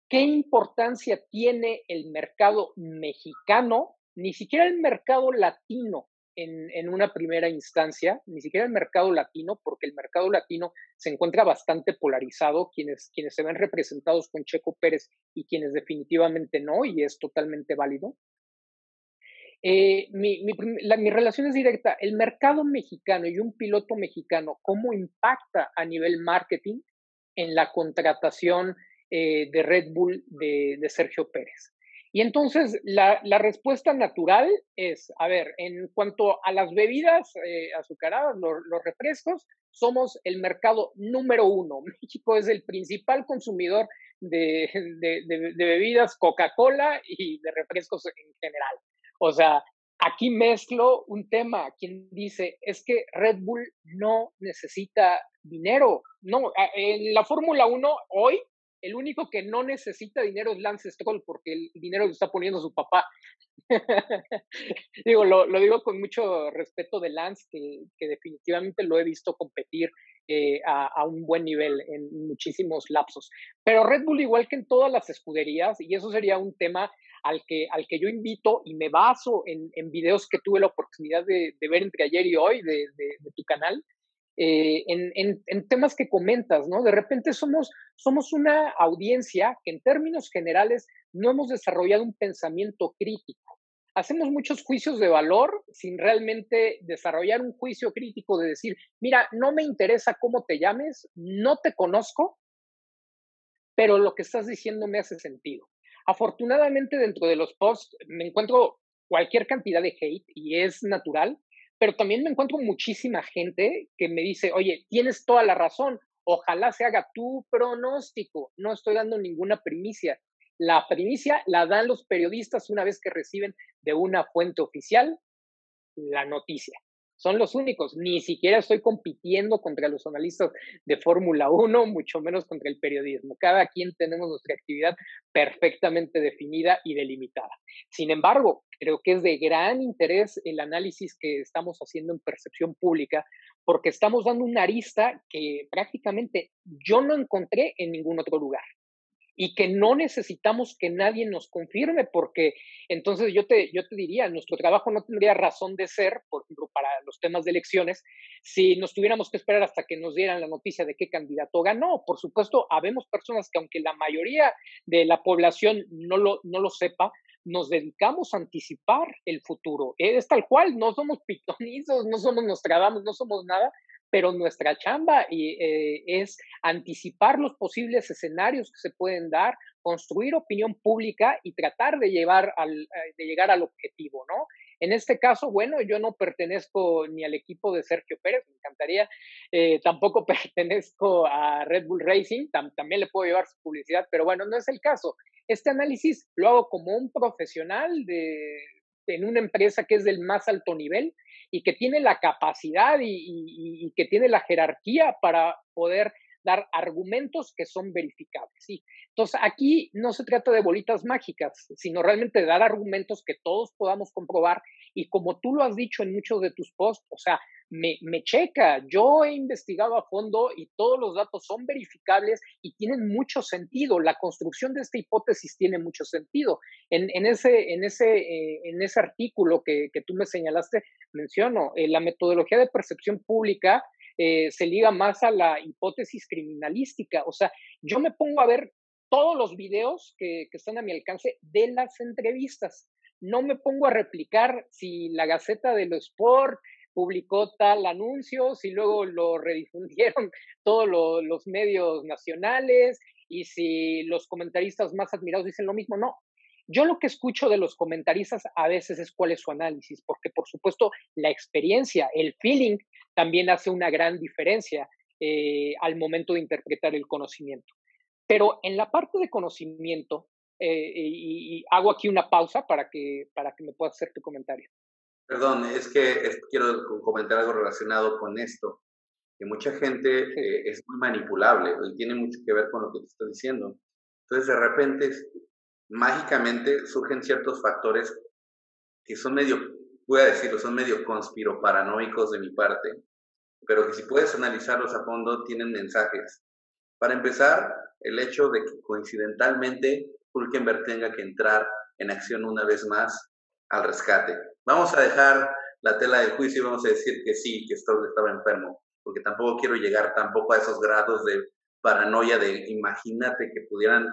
qué 0.09 0.21
importancia 0.21 1.23
tiene 1.31 1.83
el 1.89 2.11
mercado 2.11 2.73
mexicano, 2.77 3.97
ni 4.15 4.35
siquiera 4.35 4.67
el 4.67 4.79
mercado 4.79 5.33
latino 5.33 6.09
en, 6.37 6.89
una 6.91 7.15
primera 7.15 7.49
instancia, 7.49 8.21
ni 8.27 8.43
siquiera 8.43 8.67
el 8.67 8.73
mercado 8.73 9.11
latino, 9.11 9.59
porque 9.65 9.87
el 9.87 9.95
mercado 9.95 10.31
latino 10.31 10.75
se 10.97 11.09
encuentra 11.09 11.45
bastante 11.45 11.95
polarizado, 11.95 12.71
quienes, 12.75 13.11
quienes 13.15 13.35
se 13.35 13.43
ven 13.43 13.57
representados 13.57 14.29
con 14.29 14.45
Checo 14.45 14.77
Pérez 14.79 15.09
y 15.35 15.47
quienes 15.47 15.73
definitivamente 15.73 16.61
no, 16.61 16.85
y 16.85 17.03
es 17.03 17.19
totalmente 17.19 17.75
válido. 17.75 18.17
Eh, 19.69 20.07
mi, 20.13 20.45
mi, 20.45 21.11
relación 21.11 21.49
es 21.49 21.55
directa. 21.55 21.97
El 21.99 22.13
mercado 22.13 22.63
mexicano 22.63 23.27
y 23.27 23.41
un 23.41 23.53
piloto 23.53 23.97
mexicano, 23.97 24.61
¿cómo 24.63 24.93
impacta 24.93 25.73
a 25.75 25.85
nivel 25.85 26.21
marketing 26.21 26.83
en 27.35 27.53
la 27.57 27.73
contratación 27.73 28.77
eh, 29.11 29.51
de 29.51 29.63
Red 29.65 29.87
Bull 29.91 30.23
de, 30.29 30.79
Sergio 30.89 31.33
Pérez? 31.33 31.75
Y 32.13 32.21
entonces 32.21 32.81
la, 32.85 33.21
respuesta 33.41 33.93
natural 33.93 34.49
es, 34.77 35.13
a 35.19 35.27
ver, 35.27 35.53
en 35.59 35.89
cuanto 35.89 36.39
a 36.45 36.53
las 36.53 36.73
bebidas 36.73 37.35
eh, 37.45 37.71
azucaradas, 37.77 38.37
los 38.39 38.85
refrescos, 38.85 39.49
somos 39.73 40.21
el 40.23 40.39
mercado 40.39 40.93
número 40.95 41.47
uno. 41.47 41.81
México 42.03 42.37
es 42.37 42.47
el 42.47 42.63
principal 42.63 43.27
consumidor 43.27 43.89
de, 44.21 44.71
de 45.01 45.65
bebidas 45.65 46.17
Coca-Cola 46.17 47.03
y 47.05 47.41
de 47.41 47.51
refrescos 47.51 48.07
en 48.07 48.33
general. 48.41 48.77
O 49.19 49.33
sea, 49.33 49.63
aquí 49.99 50.31
mezclo 50.31 51.05
un 51.07 51.29
tema. 51.29 51.71
Quien 51.79 52.09
dice, 52.11 52.59
es 52.63 52.83
que 52.85 53.05
Red 53.13 53.39
Bull 53.41 53.73
no 53.85 54.33
necesita 54.41 55.21
dinero. 55.43 56.03
No, 56.23 56.53
en 56.75 57.15
la 57.15 57.25
Fórmula 57.25 57.67
1 57.67 57.97
hoy 58.11 58.41
el 58.83 58.95
único 58.95 59.29
que 59.31 59.43
no 59.43 59.63
necesita 59.63 60.23
dinero 60.23 60.53
es 60.53 60.59
Lance 60.59 60.91
Stroll 60.91 61.23
porque 61.25 61.53
el 61.53 61.71
dinero 61.75 62.07
lo 62.07 62.13
está 62.13 62.31
poniendo 62.31 62.61
su 62.61 62.73
papá. 62.73 63.05
digo, 65.05 65.25
lo, 65.25 65.47
digo 65.59 65.83
con 65.83 65.99
mucho 65.99 66.51
respeto 66.51 67.01
de 67.01 67.11
Lance, 67.11 67.47
que, 67.51 68.07
definitivamente 68.07 68.85
lo 68.85 68.99
he 68.99 69.05
visto 69.05 69.35
competir 69.35 69.91
eh, 70.29 70.61
a, 70.67 70.87
a, 70.87 71.05
un 71.05 71.27
buen 71.27 71.45
nivel 71.45 71.81
en 71.89 72.29
muchísimos 72.29 72.85
lapsos. 72.89 73.31
Pero 73.65 73.85
Red 73.85 74.05
Bull, 74.05 74.21
igual 74.21 74.47
que 74.47 74.57
en 74.57 74.67
todas 74.67 74.93
las 74.93 75.09
escuderías, 75.11 75.81
y 75.81 75.95
eso 75.95 76.11
sería 76.11 76.39
un 76.39 76.55
tema 76.57 76.91
al 77.27 77.43
que, 77.47 77.67
al 77.73 77.87
que 77.89 77.99
yo 77.99 78.09
invito 78.09 78.63
y 78.65 78.75
me 78.75 78.89
baso 78.89 79.43
en, 79.47 79.91
videos 79.91 80.29
que 80.29 80.39
tuve 80.45 80.61
la 80.61 80.69
oportunidad 80.69 81.25
de, 81.27 81.55
ver 81.61 81.83
entre 81.83 82.05
ayer 82.05 82.25
y 82.25 82.37
hoy 82.37 82.63
de, 82.63 82.87
tu 83.35 83.43
canal, 83.43 83.83
eh, 84.37 84.85
en, 84.87 85.43
en, 85.47 85.69
temas 85.69 85.97
que 85.97 86.09
comentas, 86.09 86.69
¿no? 86.69 86.83
De 86.83 86.93
repente 86.93 87.33
somos, 87.33 87.71
somos 87.97 88.33
una 88.33 88.71
audiencia 88.79 89.59
que 89.65 89.73
en 89.73 89.81
términos 89.81 90.31
generales 90.31 90.87
no 91.13 91.31
hemos 91.31 91.49
desarrollado 91.49 92.05
un 92.05 92.15
pensamiento 92.15 92.95
crítico. 92.99 93.59
Hacemos 93.95 94.31
muchos 94.31 94.63
juicios 94.63 95.01
de 95.01 95.09
valor 95.09 95.65
sin 95.73 95.99
realmente 95.99 96.79
desarrollar 96.83 97.41
un 97.41 97.55
juicio 97.55 97.93
crítico 97.93 98.39
de 98.39 98.49
decir, 98.49 98.77
mira, 99.01 99.27
no 99.33 99.53
me 99.53 99.63
interesa 99.63 100.17
cómo 100.21 100.45
te 100.47 100.59
llames, 100.59 101.09
no 101.15 101.57
te 101.57 101.73
conozco, 101.73 102.39
pero 103.75 103.99
lo 103.99 104.15
que 104.15 104.23
estás 104.23 104.47
diciendo 104.47 104.87
me 104.87 104.99
hace 104.99 105.19
sentido. 105.19 105.67
Afortunadamente 106.07 106.97
dentro 106.97 107.27
de 107.27 107.37
los 107.37 107.55
posts 107.55 107.97
me 108.07 108.27
encuentro 108.27 108.79
cualquier 109.09 109.47
cantidad 109.47 109.83
de 109.83 109.97
hate 110.01 110.25
y 110.35 110.61
es 110.61 110.83
natural, 110.83 111.39
pero 111.79 111.95
también 111.95 112.23
me 112.23 112.31
encuentro 112.31 112.59
muchísima 112.59 113.23
gente 113.23 113.89
que 113.99 114.09
me 114.09 114.23
dice, 114.23 114.53
oye, 114.53 114.87
tienes 114.89 115.25
toda 115.25 115.43
la 115.43 115.55
razón, 115.55 115.99
ojalá 116.25 116.73
se 116.73 116.85
haga 116.85 117.09
tu 117.15 117.47
pronóstico, 117.51 118.53
no 118.57 118.73
estoy 118.73 118.95
dando 118.95 119.19
ninguna 119.19 119.61
primicia. 119.63 120.21
La 120.59 120.87
primicia 120.89 121.43
la 121.47 121.67
dan 121.67 121.87
los 121.87 122.07
periodistas 122.07 122.71
una 122.71 122.85
vez 122.85 123.01
que 123.01 123.11
reciben 123.11 123.55
de 123.83 123.95
una 123.95 124.25
fuente 124.33 124.63
oficial 124.63 125.19
la 125.97 126.25
noticia 126.25 126.79
son 127.17 127.39
los 127.39 127.55
únicos. 127.55 127.97
Ni 127.97 128.21
siquiera 128.21 128.59
estoy 128.59 128.81
compitiendo 128.81 129.61
contra 129.61 129.89
los 129.89 130.07
analistas 130.07 130.53
de 130.85 130.97
Fórmula 130.99 131.51
1, 131.51 131.87
mucho 131.87 132.21
menos 132.21 132.45
contra 132.45 132.71
el 132.71 132.79
periodismo. 132.79 133.37
Cada 133.39 133.67
quien 133.67 133.95
tenemos 133.97 134.29
nuestra 134.29 134.55
actividad 134.55 134.97
perfectamente 135.33 136.21
definida 136.21 136.79
y 136.85 136.95
delimitada. 136.95 137.51
Sin 137.91 138.11
embargo, 138.11 138.65
creo 138.79 139.01
que 139.03 139.13
es 139.13 139.23
de 139.23 139.39
gran 139.39 139.83
interés 139.83 140.41
el 140.45 140.61
análisis 140.61 141.17
que 141.19 141.41
estamos 141.41 141.79
haciendo 141.79 142.13
en 142.13 142.21
percepción 142.21 142.75
pública, 142.75 143.25
porque 143.65 143.89
estamos 143.89 144.25
dando 144.25 144.45
una 144.45 144.63
arista 144.63 145.23
que 145.29 145.69
prácticamente 145.71 146.53
yo 146.65 147.01
no 147.01 147.15
encontré 147.15 147.75
en 147.79 147.93
ningún 147.93 148.21
otro 148.21 148.39
lugar 148.39 148.63
y 149.37 149.55
que 149.55 149.69
no 149.69 149.95
necesitamos 149.95 150.77
que 150.79 150.91
nadie 150.91 151.27
nos 151.27 151.49
confirme, 151.49 152.09
porque 152.11 152.55
entonces 152.89 153.33
yo 153.35 153.47
te, 153.47 153.71
yo 153.73 153.87
te 153.87 153.95
diría, 153.95 154.29
nuestro 154.29 154.57
trabajo 154.57 154.91
no 154.91 155.03
tendría 155.05 155.35
razón 155.35 155.77
de 155.77 155.87
ser, 155.87 156.23
por 156.31 156.45
ejemplo, 156.45 156.71
para 156.73 156.89
los 157.05 157.21
temas 157.21 157.45
de 157.45 157.51
elecciones, 157.51 158.03
si 158.43 158.77
nos 158.77 158.95
tuviéramos 158.95 159.31
que 159.31 159.37
esperar 159.37 159.63
hasta 159.63 159.85
que 159.87 159.99
nos 159.99 160.15
dieran 160.15 160.41
la 160.41 160.49
noticia 160.49 160.85
de 160.85 160.95
qué 160.95 161.09
candidato 161.09 161.63
ganó. 161.63 162.03
Por 162.07 162.19
supuesto, 162.19 162.67
habemos 162.71 163.07
personas 163.09 163.51
que 163.53 163.59
aunque 163.59 163.81
la 163.81 163.93
mayoría 163.95 164.55
de 164.87 165.05
la 165.05 165.23
población 165.23 165.85
no 165.91 166.17
lo, 166.17 166.41
no 166.43 166.61
lo 166.61 166.71
sepa, 166.71 167.13
nos 167.47 167.71
dedicamos 167.71 168.35
a 168.35 168.39
anticipar 168.39 169.09
el 169.25 169.41
futuro. 169.41 169.95
Es 169.99 170.29
tal 170.29 170.47
cual, 170.47 170.77
no 170.77 170.93
somos 170.93 171.19
pitonizos, 171.27 172.05
no 172.07 172.19
somos 172.19 172.45
Nostradamus, 172.45 173.05
no 173.05 173.15
somos 173.15 173.45
nada, 173.47 173.73
pero 174.11 174.33
nuestra 174.33 174.77
chamba 174.77 175.27
eh, 175.31 176.03
es 176.07 176.37
anticipar 176.63 177.39
los 177.39 177.55
posibles 177.55 178.11
escenarios 178.11 178.71
que 178.71 178.89
se 178.89 178.95
pueden 178.95 179.31
dar, 179.31 179.57
construir 179.83 180.35
opinión 180.35 180.75
pública 180.75 181.39
y 181.43 181.53
tratar 181.55 181.99
de, 181.99 182.11
llevar 182.11 182.53
al, 182.57 182.83
eh, 182.83 183.15
de 183.17 183.25
llegar 183.25 183.51
al 183.51 183.63
objetivo, 183.63 184.25
¿no? 184.29 184.47
En 184.81 184.93
este 184.93 185.19
caso, 185.19 185.51
bueno, 185.51 185.81
yo 185.81 185.99
no 185.99 186.13
pertenezco 186.13 187.07
ni 187.09 187.25
al 187.25 187.35
equipo 187.35 187.75
de 187.75 187.83
Sergio 187.83 188.19
Pérez, 188.23 188.45
me 188.47 188.57
encantaría, 188.57 189.09
eh, 189.53 189.81
tampoco 189.83 190.27
pertenezco 190.53 191.27
a 191.27 191.65
Red 191.65 191.87
Bull 191.87 192.01
Racing, 192.01 192.49
también 192.51 193.01
le 193.01 193.07
puedo 193.07 193.27
llevar 193.27 193.47
su 193.47 193.57
publicidad, 193.63 194.07
pero 194.11 194.25
bueno, 194.25 194.45
no 194.47 194.57
es 194.57 194.69
el 194.69 194.81
caso. 194.81 195.17
Este 195.49 195.71
análisis 195.71 196.29
lo 196.37 196.49
hago 196.49 196.69
como 196.69 196.97
un 196.97 197.11
profesional 197.11 198.05
de, 198.05 198.59
en 199.07 199.25
una 199.25 199.41
empresa 199.41 199.85
que 199.85 199.97
es 199.97 200.05
del 200.05 200.21
más 200.21 200.49
alto 200.49 200.75
nivel 200.75 201.15
y 201.51 201.63
que 201.63 201.73
tiene 201.73 202.01
la 202.01 202.19
capacidad 202.19 202.99
y, 203.01 203.93
que 203.95 204.07
tiene 204.07 204.29
la 204.29 204.41
jerarquía 204.41 205.17
para 205.21 205.57
poder 205.75 206.13
dar 206.47 206.67
argumentos 206.73 207.53
que 207.55 207.67
son 207.67 207.93
verificables. 207.93 208.55
¿sí? 208.59 208.83
Entonces, 209.09 209.39
aquí 209.43 209.91
no 209.93 210.13
se 210.13 210.25
trata 210.25 210.51
de 210.53 210.63
bolitas 210.63 211.05
mágicas, 211.05 211.67
sino 211.77 212.03
realmente 212.03 212.41
de 212.41 212.47
dar 212.47 212.63
argumentos 212.63 213.23
que 213.27 213.35
todos 213.43 213.73
podamos 213.77 214.13
comprobar 214.13 214.63
y 214.95 215.11
como 215.11 215.39
tú 215.41 215.55
lo 215.55 215.63
has 215.63 215.77
dicho 215.77 216.03
en 216.03 216.15
muchos 216.15 216.41
de 216.41 216.53
tus 216.53 216.73
posts, 216.73 217.07
o 217.11 217.19
sea, 217.19 217.39
me, 217.69 217.99
me, 218.01 218.23
checa. 218.23 218.83
Yo 218.89 219.25
he 219.25 219.35
investigado 219.35 219.97
a 219.97 220.07
fondo 220.09 220.51
y 220.57 220.71
todos 220.77 220.99
los 220.99 221.15
datos 221.17 221.45
son 221.45 221.67
verificables 221.67 222.41
y 222.63 222.75
tienen 222.77 223.09
mucho 223.09 223.43
sentido. 223.43 224.01
La 224.01 224.15
construcción 224.15 224.73
de 224.73 224.83
esta 224.83 224.99
hipótesis 224.99 225.57
tiene 225.59 225.79
mucho 225.79 226.05
sentido. 226.05 226.61
En, 226.91 227.09
en 227.13 227.27
ese, 227.27 227.73
en, 227.73 227.85
ese, 227.85 228.19
eh, 228.19 228.61
en 228.65 228.81
ese 228.83 229.01
artículo 229.01 229.63
que, 229.65 229.89
que, 229.93 230.03
tú 230.03 230.15
me 230.15 230.27
señalaste, 230.27 230.85
menciono, 231.13 231.73
eh, 231.75 231.89
la 231.89 232.01
metodología 232.01 232.59
de 232.59 232.69
percepción 232.69 233.19
pública 233.27 233.83
eh, 234.19 234.51
se 234.51 234.67
liga 234.67 234.91
más 234.91 235.23
a 235.23 235.31
la 235.31 235.61
hipótesis 235.61 236.27
criminalística. 236.29 237.23
O 237.27 237.33
sea, 237.33 237.53
yo 237.83 237.99
me 237.99 238.13
pongo 238.13 238.41
a 238.41 238.47
ver 238.47 238.73
todos 239.09 239.37
los 239.37 239.57
videos 239.57 240.15
que, 240.19 240.49
están 240.53 240.79
a 240.79 240.83
mi 240.83 240.93
alcance 240.93 241.39
de 241.41 241.69
las 241.69 242.01
entrevistas. 242.01 242.89
No 243.21 243.43
me 243.43 243.57
pongo 243.57 243.87
a 243.87 243.91
replicar 243.91 244.67
si 244.71 245.11
la 245.11 245.27
Gaceta 245.27 245.75
de 245.75 245.87
lo 245.87 245.97
Sport, 245.97 246.59
publicó 246.93 247.53
tal 247.59 247.85
anuncio, 247.85 248.55
si 248.55 248.71
luego 248.71 249.05
lo 249.05 249.37
redifundieron 249.37 250.31
todos 250.65 250.89
los 251.23 251.47
medios 251.47 252.05
nacionales 252.05 252.99
y 253.29 253.45
si 253.45 254.05
los 254.05 254.27
comentaristas 254.27 254.95
más 254.95 255.13
admirados 255.13 255.45
dicen 255.45 255.67
lo 255.67 255.75
mismo, 255.75 255.99
no. 255.99 256.17
Yo 256.69 256.85
lo 256.85 256.99
que 256.99 257.07
escucho 257.07 257.49
de 257.49 257.59
los 257.59 257.77
comentaristas 257.77 258.43
a 258.57 258.69
veces 258.69 258.99
es 258.99 259.13
cuál 259.13 259.33
es 259.33 259.41
su 259.41 259.51
análisis, 259.51 260.03
porque 260.05 260.31
por 260.31 260.49
supuesto 260.49 260.91
la 261.15 261.31
experiencia, 261.31 262.11
el 262.15 262.35
feeling 262.41 262.79
también 263.15 263.49
hace 263.51 263.71
una 263.71 263.91
gran 263.91 264.19
diferencia 264.19 264.89
eh, 265.21 265.75
al 265.81 265.97
momento 265.97 266.35
de 266.35 266.41
interpretar 266.41 266.95
el 266.95 267.07
conocimiento. 267.07 267.73
Pero 268.27 268.59
en 268.63 268.77
la 268.77 268.91
parte 268.91 269.19
de 269.19 269.31
conocimiento, 269.31 270.29
eh, 270.59 270.93
y, 270.95 271.65
hago 271.71 271.91
aquí 271.91 272.09
una 272.09 272.29
pausa 272.29 272.67
para 272.67 272.89
que, 272.91 273.31
para 273.35 273.55
que 273.55 273.65
me 273.65 273.73
puedas 273.73 273.95
hacer 273.95 274.13
tu 274.15 274.21
comentario. 274.21 274.69
Perdón, 275.27 275.65
es 275.67 275.89
que 275.89 276.31
quiero 276.51 277.01
comentar 277.03 277.39
algo 277.39 277.53
relacionado 277.53 278.19
con 278.19 278.39
esto, 278.39 278.81
que 279.39 279.45
mucha 279.45 279.73
gente 279.73 280.23
eh, 280.23 280.69
es 280.71 280.83
muy 280.87 280.99
manipulable 280.99 281.75
y 281.89 281.97
tiene 281.97 282.15
mucho 282.15 282.39
que 282.45 282.53
ver 282.53 282.71
con 282.71 282.83
lo 282.83 282.93
que 282.93 283.01
te 283.01 283.07
estoy 283.07 283.29
diciendo. 283.29 283.77
Entonces, 284.23 284.49
de 284.49 284.61
repente, 284.61 285.11
mágicamente 285.89 286.87
surgen 286.87 287.23
ciertos 287.23 287.61
factores 287.63 288.17
que 289.05 289.17
son 289.17 289.35
medio, 289.35 289.59
voy 290.07 290.21
a 290.21 290.27
decirlo, 290.27 290.59
son 290.59 290.75
medio 290.75 291.05
conspiroparanoicos 291.05 292.33
de 292.33 292.41
mi 292.41 292.51
parte, 292.51 293.03
pero 293.67 293.87
que 293.87 293.95
si 293.95 294.03
puedes 294.05 294.35
analizarlos 294.35 294.95
a 294.95 295.05
fondo, 295.05 295.45
tienen 295.45 295.71
mensajes. 295.71 296.43
Para 296.99 297.15
empezar, 297.15 297.75
el 298.01 298.19
hecho 298.19 298.49
de 298.49 298.65
que 298.65 298.81
coincidentalmente 298.83 300.11
Hulkenberg 300.33 300.85
tenga 300.85 301.13
que 301.13 301.23
entrar 301.23 301.67
en 301.99 302.11
acción 302.11 302.45
una 302.45 302.65
vez 302.65 302.87
más 302.87 303.31
al 303.71 303.85
rescate. 303.85 304.37
Vamos 304.67 304.95
a 304.95 305.01
dejar 305.01 305.49
la 305.83 305.99
tela 305.99 306.21
del 306.21 306.33
juicio 306.33 306.63
y 306.63 306.65
vamos 306.65 306.85
a 306.85 306.89
decir 306.89 307.23
que 307.25 307.35
sí, 307.35 307.67
que 307.69 307.77
Stroll 307.77 308.07
estaba 308.09 308.31
enfermo, 308.31 308.83
porque 309.03 309.21
tampoco 309.21 309.59
quiero 309.59 309.77
llegar 309.77 310.15
tampoco 310.15 310.53
a 310.53 310.59
esos 310.59 310.81
grados 310.81 311.25
de 311.25 311.43
paranoia 311.81 312.39
de 312.39 312.69
imagínate 312.69 313.51
que 313.55 313.67
pudieran 313.71 314.09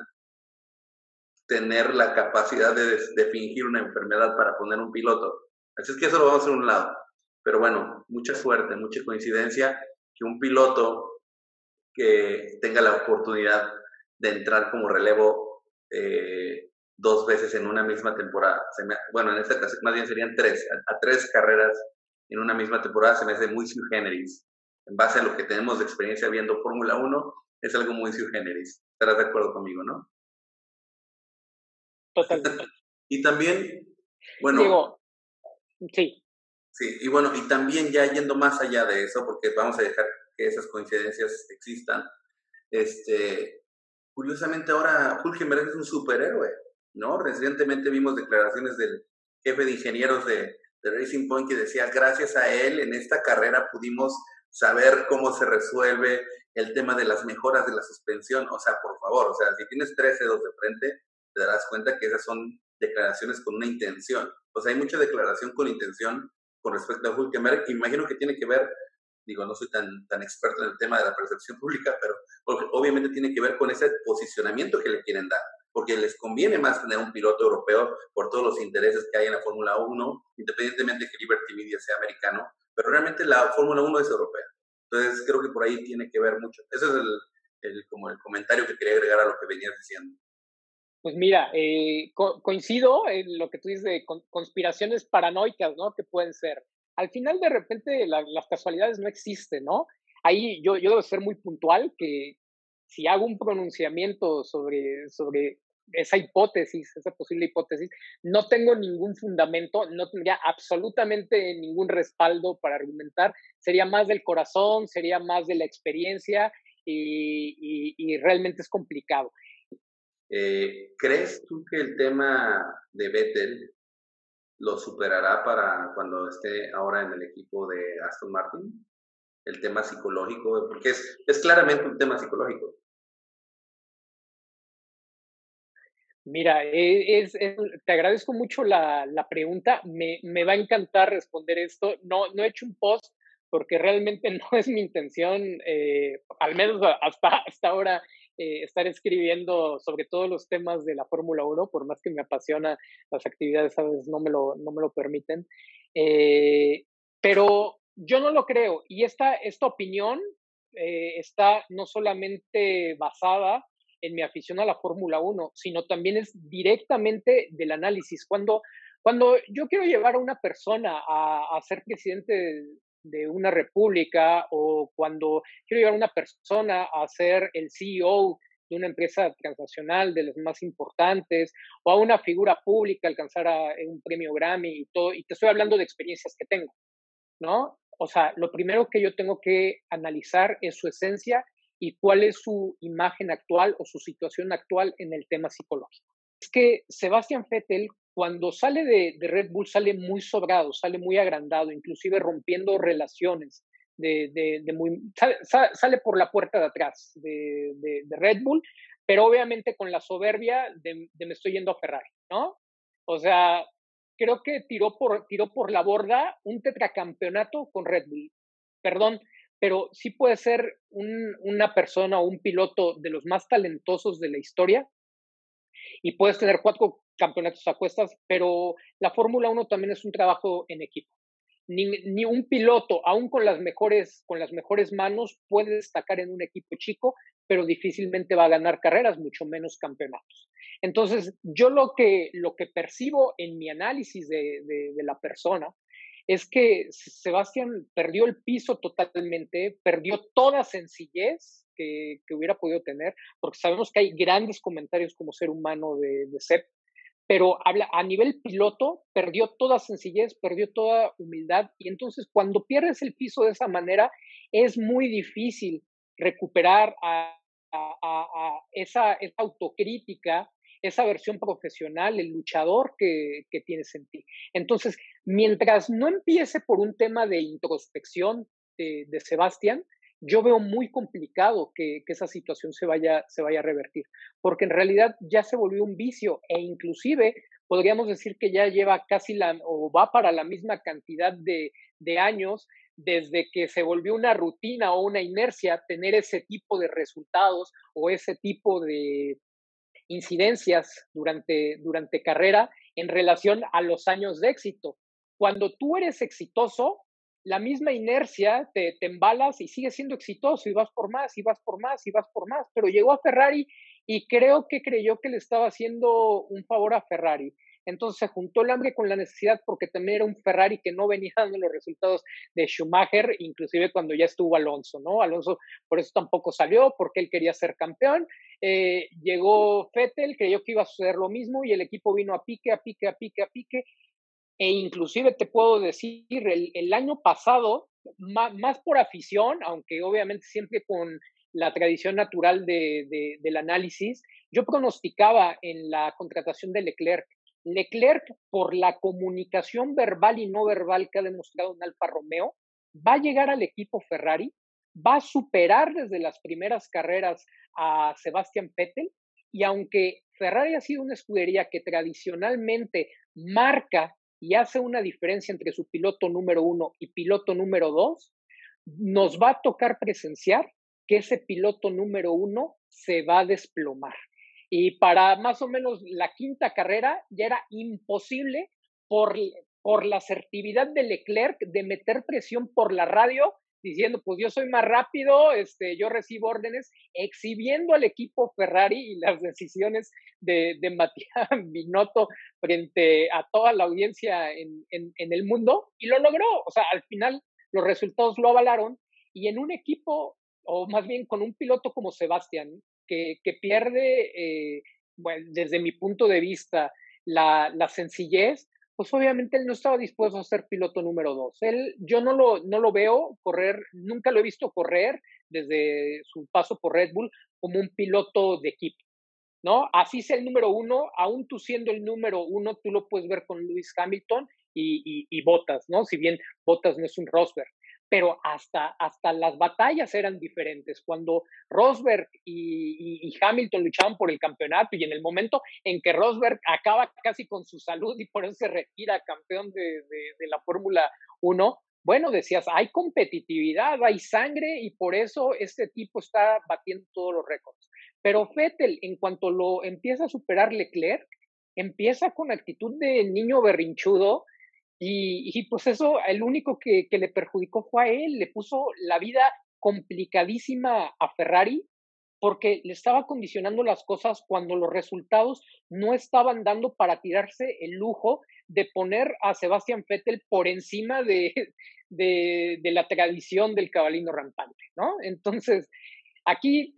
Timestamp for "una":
3.66-3.80, 17.68-17.84, 22.40-22.54, 63.56-63.66, 170.20-170.42, 173.28-173.52, 175.98-176.14, 178.78-178.88, 181.98-182.18, 220.90-221.74, 294.14-294.34, 295.02-295.22, 361.02-361.16, 364.78-365.02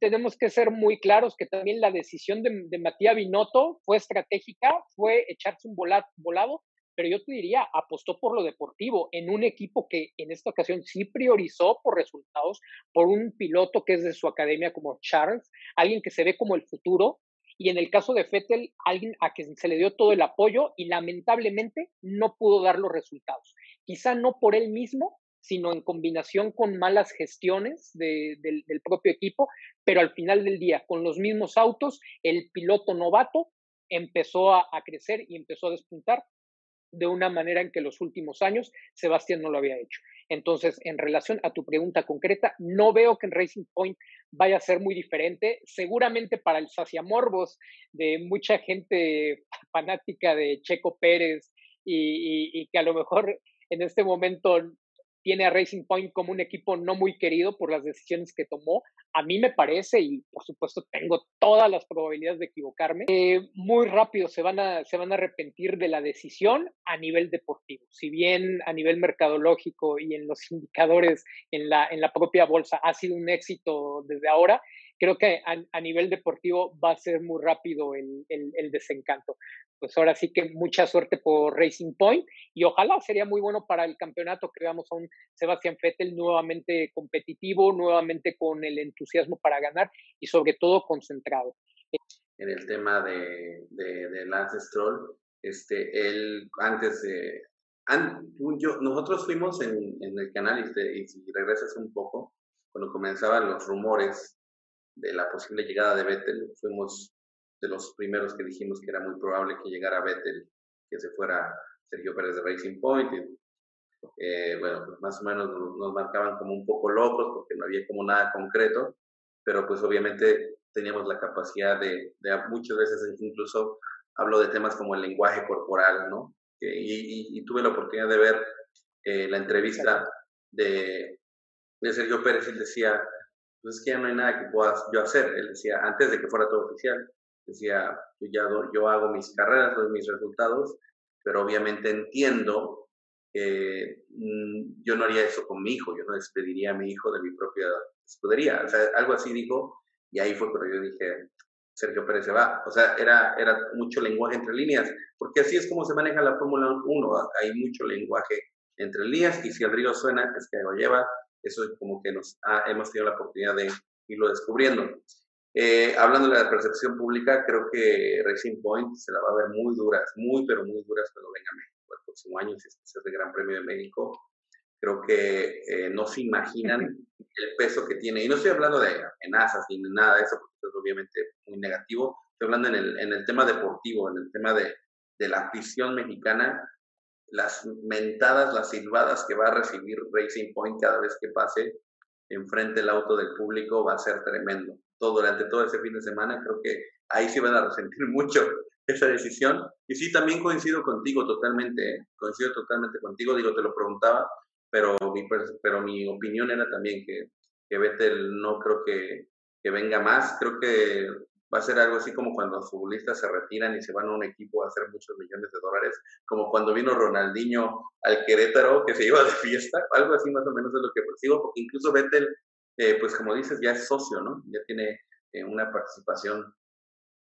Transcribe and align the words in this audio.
tenemos 0.00 0.36
que 0.36 0.50
ser 0.50 0.70
muy 0.70 1.00
claros 1.00 1.36
que 1.36 1.46
también 1.46 1.80
la 1.80 1.90
decisión 1.90 2.42
de, 2.42 2.64
de 2.68 2.78
Matías 2.78 3.16
Binotto 3.16 3.80
fue 3.84 3.96
estratégica, 3.96 4.72
fue 4.94 5.24
echarse 5.28 5.68
un 5.68 5.76
volado 5.76 6.62
pero 6.98 7.10
yo 7.10 7.22
te 7.22 7.30
diría, 7.30 7.64
apostó 7.72 8.18
por 8.18 8.34
lo 8.34 8.42
deportivo 8.42 9.08
en 9.12 9.30
un 9.30 9.44
equipo 9.44 9.86
que 9.88 10.14
en 10.16 10.32
esta 10.32 10.50
ocasión 10.50 10.82
sí 10.82 11.04
priorizó 11.04 11.78
por 11.80 11.94
resultados, 11.94 12.60
por 12.92 13.06
un 13.06 13.36
piloto 13.38 13.84
que 13.84 13.94
es 13.94 14.02
de 14.02 14.12
su 14.12 14.26
academia 14.26 14.72
como 14.72 14.98
Charles, 15.00 15.48
alguien 15.76 16.02
que 16.02 16.10
se 16.10 16.24
ve 16.24 16.36
como 16.36 16.56
el 16.56 16.66
futuro, 16.66 17.20
y 17.56 17.68
en 17.68 17.78
el 17.78 17.88
caso 17.88 18.14
de 18.14 18.24
Fettel, 18.24 18.72
alguien 18.84 19.14
a 19.20 19.32
quien 19.32 19.54
se 19.54 19.68
le 19.68 19.76
dio 19.76 19.94
todo 19.94 20.10
el 20.10 20.20
apoyo 20.22 20.74
y 20.76 20.86
lamentablemente 20.86 21.92
no 22.02 22.34
pudo 22.36 22.64
dar 22.64 22.80
los 22.80 22.90
resultados. 22.90 23.54
Quizá 23.84 24.16
no 24.16 24.40
por 24.40 24.56
él 24.56 24.70
mismo, 24.70 25.20
sino 25.40 25.72
en 25.72 25.82
combinación 25.82 26.50
con 26.50 26.78
malas 26.78 27.12
gestiones 27.12 27.92
del, 27.94 28.64
propio 28.82 29.12
equipo, 29.12 29.48
pero 29.84 30.00
al 30.00 30.14
final 30.14 30.44
del 30.44 30.58
día, 30.58 30.82
con 30.88 31.04
los 31.04 31.16
mismos 31.16 31.56
autos, 31.56 32.00
el 32.24 32.50
piloto 32.52 32.92
novato 32.92 33.52
empezó 33.88 34.52
a 34.52 34.82
crecer 34.84 35.24
y 35.28 35.36
empezó 35.36 35.68
a 35.68 35.70
despuntar 35.70 36.24
de 36.92 37.06
una 37.06 37.28
manera 37.28 37.60
en 37.60 37.70
que 37.70 37.80
los 37.80 38.00
últimos 38.00 38.42
años 38.42 38.72
Sebastián 38.94 39.42
no 39.42 39.50
lo 39.50 39.58
había 39.58 39.76
hecho. 39.76 40.00
Entonces, 40.28 40.78
en 40.84 40.98
relación 40.98 41.40
a 41.42 41.52
tu 41.52 41.64
pregunta 41.64 42.04
concreta, 42.04 42.54
no 42.58 42.92
veo 42.92 43.16
que 43.16 43.26
en 43.26 43.32
Racing 43.32 43.64
Point 43.72 43.96
vaya 44.30 44.58
a 44.58 44.60
ser 44.60 44.80
muy 44.80 44.94
diferente. 44.94 45.60
Seguramente 45.64 46.38
para 46.38 46.58
el 46.58 46.68
saciamorbos 46.68 47.58
de 47.92 48.18
mucha 48.26 48.58
gente 48.58 49.44
fanática 49.72 50.34
de 50.34 50.60
Checo 50.62 50.98
Pérez 51.00 51.50
y, 51.84 52.68
que 52.70 52.78
a 52.78 52.82
lo 52.82 52.92
mejor 52.92 53.40
en 53.70 53.82
este 53.82 54.04
momento 54.04 54.60
tiene 55.28 55.44
a 55.44 55.50
Racing 55.50 55.84
Point 55.84 56.10
como 56.14 56.32
un 56.32 56.40
equipo 56.40 56.78
no 56.78 56.94
muy 56.94 57.18
querido 57.18 57.58
por 57.58 57.70
las 57.70 57.84
decisiones 57.84 58.32
que 58.34 58.46
tomó. 58.46 58.82
A 59.12 59.22
mí 59.22 59.38
me 59.38 59.52
parece, 59.52 60.00
y 60.00 60.22
por 60.30 60.42
supuesto 60.42 60.86
tengo 60.90 61.26
todas 61.38 61.70
las 61.70 61.84
probabilidades 61.84 62.38
de 62.38 62.46
equivocarme, 62.46 63.04
muy 63.52 63.88
rápido 63.88 64.28
se 64.28 64.40
van, 64.40 64.58
a, 64.58 64.86
se 64.86 64.96
van 64.96 65.12
a 65.12 65.16
arrepentir 65.16 65.76
de 65.76 65.88
la 65.88 66.00
decisión 66.00 66.70
a 66.86 66.96
nivel 66.96 67.28
deportivo. 67.28 67.84
Si 67.90 68.08
bien 68.08 68.60
a 68.64 68.72
nivel 68.72 68.96
mercadológico 68.96 69.98
y 69.98 70.14
en 70.14 70.26
los 70.26 70.50
indicadores 70.50 71.26
en 71.50 71.68
la, 71.68 71.86
en 71.90 72.00
la 72.00 72.10
propia 72.10 72.46
bolsa 72.46 72.80
ha 72.82 72.94
sido 72.94 73.14
un 73.14 73.28
éxito 73.28 74.04
desde 74.08 74.30
ahora, 74.30 74.62
creo 74.98 75.16
que 75.16 75.40
a, 75.44 75.80
nivel 75.80 76.10
deportivo 76.10 76.78
va 76.78 76.92
a 76.92 76.96
ser 76.96 77.22
muy 77.22 77.42
rápido 77.42 77.94
el, 77.94 78.24
el, 78.28 78.70
desencanto. 78.70 79.36
Pues 79.78 79.96
ahora 79.96 80.14
sí 80.14 80.32
que 80.32 80.50
mucha 80.50 80.86
suerte 80.86 81.18
por 81.18 81.56
Racing 81.56 81.94
Point 81.96 82.26
y 82.52 82.64
ojalá 82.64 83.00
sería 83.00 83.24
muy 83.24 83.40
bueno 83.40 83.64
para 83.66 83.84
el 83.84 83.96
campeonato 83.96 84.50
que 84.52 84.64
veamos 84.64 84.86
a 84.90 84.96
un 84.96 85.08
Sebastián 85.34 85.76
Vettel 85.80 86.16
nuevamente 86.16 86.90
competitivo, 86.92 87.72
nuevamente 87.72 88.36
con 88.36 88.64
el 88.64 88.78
entusiasmo 88.78 89.38
para 89.38 89.60
ganar 89.60 89.90
y 90.18 90.26
sobre 90.26 90.54
todo 90.54 90.82
concentrado. 90.82 91.54
En 92.38 92.50
el 92.50 92.66
tema 92.66 93.00
de, 93.02 93.66
de, 93.70 94.26
Lance 94.26 94.60
Stroll, 94.60 95.16
este, 95.42 95.90
él 96.08 96.48
antes 96.60 97.02
de... 97.02 97.42
yo, 98.58 98.80
nosotros 98.80 99.24
fuimos 99.24 99.60
en, 99.62 99.96
en 100.00 100.18
el 100.18 100.32
canal 100.32 100.60
y, 100.60 101.00
y 101.00 101.08
si 101.08 101.24
regresas 101.32 101.76
un 101.76 101.92
poco, 101.92 102.32
cuando 102.72 102.92
comenzaban 102.92 103.50
los 103.50 103.66
rumores 103.66 104.37
de 105.00 105.12
la 105.12 105.30
posible 105.30 105.64
llegada 105.64 105.96
de 105.96 106.04
Vettel, 106.04 106.52
fuimos 106.60 107.14
de 107.60 107.68
los 107.68 107.94
primeros 107.96 108.34
que 108.36 108.44
dijimos 108.44 108.80
que 108.80 108.90
era 108.90 109.00
muy 109.00 109.18
probable 109.18 109.56
que 109.62 109.70
llegara 109.70 110.02
Vettel, 110.02 110.48
que 110.90 110.98
se 110.98 111.10
fuera 111.10 111.54
Sergio 111.90 112.14
Pérez 112.14 112.36
de 112.36 112.42
Racing 112.42 112.80
Point. 112.80 113.12
Eh, 114.16 114.56
bueno, 114.60 114.84
pues 114.86 115.00
más 115.00 115.20
o 115.20 115.24
menos 115.24 115.48
nos, 115.50 115.92
marcaban 115.92 116.38
como 116.38 116.54
un 116.54 116.64
poco 116.64 116.88
locos 116.90 117.32
porque 117.34 117.56
no 117.56 117.64
había 117.64 117.86
como 117.86 118.04
nada 118.04 118.30
concreto, 118.32 118.96
pero 119.44 119.66
pues 119.66 119.82
obviamente 119.82 120.58
teníamos 120.72 121.06
la 121.08 121.18
capacidad 121.18 121.80
de, 121.80 122.14
muchas 122.48 122.76
veces 122.76 123.16
incluso 123.18 123.78
hablo 124.16 124.38
de 124.38 124.48
temas 124.48 124.76
como 124.76 124.94
el 124.94 125.02
lenguaje 125.02 125.44
corporal, 125.46 126.08
¿no? 126.10 126.34
y, 126.60 127.44
tuve 127.44 127.62
la 127.62 127.70
oportunidad 127.70 128.08
de 128.08 128.18
ver 128.18 128.46
eh, 129.04 129.28
la 129.28 129.38
entrevista 129.38 130.08
de, 130.52 131.18
de 131.80 131.92
Sergio 131.92 132.22
Pérez, 132.22 132.46
él 132.48 132.58
decía, 132.58 133.00
pues 133.62 133.76
es 133.76 133.84
que 133.84 133.90
ya 133.92 133.98
no 133.98 134.08
hay 134.08 134.14
nada 134.14 134.38
que 134.38 134.50
pueda 134.50 134.74
yo 134.92 135.02
hacer. 135.02 135.34
Él 135.36 135.48
decía, 135.48 135.80
antes 135.82 136.10
de 136.10 136.20
que 136.20 136.28
fuera 136.28 136.48
todo 136.48 136.66
oficial, 136.66 137.10
decía, 137.46 137.98
yo, 138.20 138.28
ya 138.30 138.42
yo 138.74 138.88
hago 138.88 139.12
mis 139.12 139.34
carreras, 139.34 139.76
doy 139.76 139.90
mis 139.90 140.06
resultados, 140.06 140.76
pero 141.24 141.42
obviamente 141.42 141.90
entiendo 141.90 142.88
que 143.32 144.04
mm, 144.10 144.82
yo 144.84 144.96
no 144.96 145.04
haría 145.04 145.26
eso 145.26 145.46
con 145.46 145.62
mi 145.62 145.74
hijo, 145.74 145.96
yo 145.96 146.04
no 146.04 146.14
despediría 146.14 146.70
a 146.70 146.74
mi 146.74 146.90
hijo 146.90 147.12
de 147.12 147.22
mi 147.22 147.34
propia 147.36 147.66
escudería. 148.06 148.62
O 148.64 148.68
sea, 148.68 148.80
algo 148.96 149.12
así 149.12 149.32
dijo, 149.32 149.80
y 150.10 150.20
ahí 150.20 150.34
fue 150.34 150.50
cuando 150.50 150.74
yo 150.74 150.80
dije, 150.80 151.30
Sergio 151.74 152.06
Pérez 152.06 152.24
se 152.24 152.32
va. 152.32 152.62
O 152.66 152.70
sea, 152.70 152.96
era, 152.96 153.34
era 153.38 153.56
mucho 153.74 154.00
lenguaje 154.00 154.36
entre 154.36 154.54
líneas, 154.54 154.90
porque 155.16 155.40
así 155.40 155.56
es 155.56 155.68
como 155.68 155.84
se 155.84 155.94
maneja 155.94 156.22
la 156.22 156.36
Fórmula 156.38 156.68
1, 156.84 157.28
hay 157.42 157.54
mucho 157.54 157.84
lenguaje 157.84 158.40
entre 158.76 159.04
líneas, 159.04 159.44
y 159.44 159.52
si 159.52 159.64
el 159.64 159.72
río 159.72 159.94
suena, 159.94 160.32
es 160.36 160.48
que 160.50 160.58
lo 160.58 160.72
lleva, 160.72 161.06
eso 161.42 161.64
es 161.64 161.70
como 161.78 162.02
que 162.02 162.12
nos 162.12 162.38
hemos 162.66 162.90
tenido 162.90 163.10
la 163.10 163.16
oportunidad 163.16 163.56
de 163.56 163.70
irlo 164.08 164.28
descubriendo. 164.28 165.02
Eh, 165.54 165.96
hablando 165.96 166.28
de 166.28 166.42
la 166.42 166.50
percepción 166.50 166.96
pública, 166.96 167.44
creo 167.44 167.68
que 167.72 168.22
Racing 168.24 168.60
Point 168.62 168.94
se 168.94 169.12
la 169.12 169.20
va 169.20 169.30
a 169.30 169.46
ver 169.46 169.48
muy 169.56 169.74
duras, 169.74 170.12
muy, 170.16 170.46
pero 170.46 170.64
muy 170.64 170.82
duras 170.84 171.10
cuando 171.12 171.32
venga 171.32 171.48
a 171.52 171.56
México 171.56 171.94
el 171.94 172.04
próximo 172.04 172.38
año, 172.38 172.58
si 172.58 172.68
es 172.68 173.00
el 173.04 173.12
Gran 173.12 173.32
Premio 173.32 173.56
de 173.56 173.64
México. 173.64 174.20
Creo 174.80 175.00
que 175.02 175.62
eh, 175.66 175.90
no 175.90 176.06
se 176.06 176.20
imaginan 176.20 176.82
el 176.82 177.56
peso 177.56 177.86
que 177.88 177.96
tiene. 177.96 178.24
Y 178.24 178.28
no 178.28 178.36
estoy 178.36 178.52
hablando 178.52 178.78
de 178.78 179.02
amenazas 179.22 179.64
ni 179.68 179.80
nada 179.80 180.16
de 180.16 180.22
eso, 180.22 180.38
porque 180.38 180.54
es 180.62 180.74
obviamente 180.74 181.20
muy 181.46 181.58
negativo. 181.58 182.16
Estoy 182.32 182.46
hablando 182.46 182.68
en 182.68 182.74
el, 182.76 183.00
en 183.00 183.12
el 183.12 183.24
tema 183.24 183.44
deportivo, 183.44 184.10
en 184.10 184.18
el 184.18 184.30
tema 184.30 184.52
de, 184.52 184.74
de 185.18 185.28
la 185.28 185.48
afición 185.48 185.94
mexicana 185.94 186.62
las 187.30 187.66
mentadas, 187.84 188.54
las 188.54 188.70
silbadas 188.70 189.24
que 189.28 189.34
va 189.34 189.48
a 189.48 189.54
recibir 189.54 189.98
Racing 190.12 190.52
Point 190.54 190.80
cada 190.80 191.00
vez 191.00 191.16
que 191.20 191.28
pase 191.28 191.74
enfrente 192.30 192.80
el 192.80 192.88
auto 192.88 193.16
del 193.16 193.34
público 193.36 193.84
va 193.84 193.94
a 193.94 193.98
ser 193.98 194.22
tremendo. 194.24 194.74
Todo, 194.98 195.20
durante 195.20 195.44
todo 195.44 195.64
ese 195.64 195.80
fin 195.80 195.92
de 195.92 196.02
semana 196.02 196.40
creo 196.42 196.60
que 196.62 196.82
ahí 197.10 197.28
sí 197.28 197.40
van 197.40 197.54
a 197.54 197.66
resentir 197.66 198.06
mucho 198.08 198.46
esa 198.86 199.06
decisión. 199.06 199.66
Y 199.86 199.94
sí, 199.94 200.12
también 200.12 200.42
coincido 200.42 200.82
contigo 200.82 201.26
totalmente, 201.26 201.96
¿eh? 201.96 202.06
coincido 202.16 202.52
totalmente 202.52 202.98
contigo, 203.00 203.34
digo, 203.34 203.54
te 203.54 203.62
lo 203.62 203.74
preguntaba, 203.74 204.28
pero 204.70 204.96
mi, 205.14 205.26
pero 205.62 205.82
mi 205.82 206.08
opinión 206.08 206.50
era 206.50 206.68
también 206.70 207.04
que, 207.06 207.30
que 207.68 207.78
Vettel 207.78 208.38
no 208.40 208.58
creo 208.58 208.84
que, 208.84 209.28
que 209.62 209.70
venga 209.70 210.00
más, 210.00 210.36
creo 210.38 210.58
que 210.60 211.08
va 211.52 211.58
a 211.58 211.62
ser 211.62 211.78
algo 211.78 211.96
así 211.96 212.12
como 212.12 212.34
cuando 212.34 212.56
los 212.56 212.70
futbolistas 212.70 213.20
se 213.20 213.28
retiran 213.28 213.76
y 213.76 213.82
se 213.82 213.92
van 213.92 214.08
a 214.08 214.14
un 214.14 214.24
equipo 214.24 214.62
a 214.62 214.68
hacer 214.68 214.88
muchos 214.90 215.16
millones 215.18 215.50
de 215.50 215.60
dólares, 215.60 215.98
como 216.26 216.50
cuando 216.50 216.74
vino 216.74 216.94
Ronaldinho 216.94 217.90
al 218.02 218.24
Querétaro, 218.26 218.84
que 218.86 218.94
se 218.94 219.06
iba 219.06 219.22
de 219.22 219.30
fiesta, 219.30 219.78
algo 219.92 220.14
así 220.14 220.30
más 220.30 220.46
o 220.46 220.52
menos 220.52 220.72
es 220.74 220.80
lo 220.80 220.90
que 220.94 221.02
percibo, 221.02 221.42
porque 221.42 221.60
incluso 221.62 221.92
Vettel, 221.92 222.28
eh, 222.76 222.96
pues 223.00 223.16
como 223.16 223.34
dices, 223.34 223.58
ya 223.62 223.72
es 223.72 223.86
socio, 223.86 224.20
¿no? 224.20 224.42
Ya 224.46 224.60
tiene 224.66 225.00
eh, 225.32 225.44
una 225.44 225.72
participación 225.72 226.52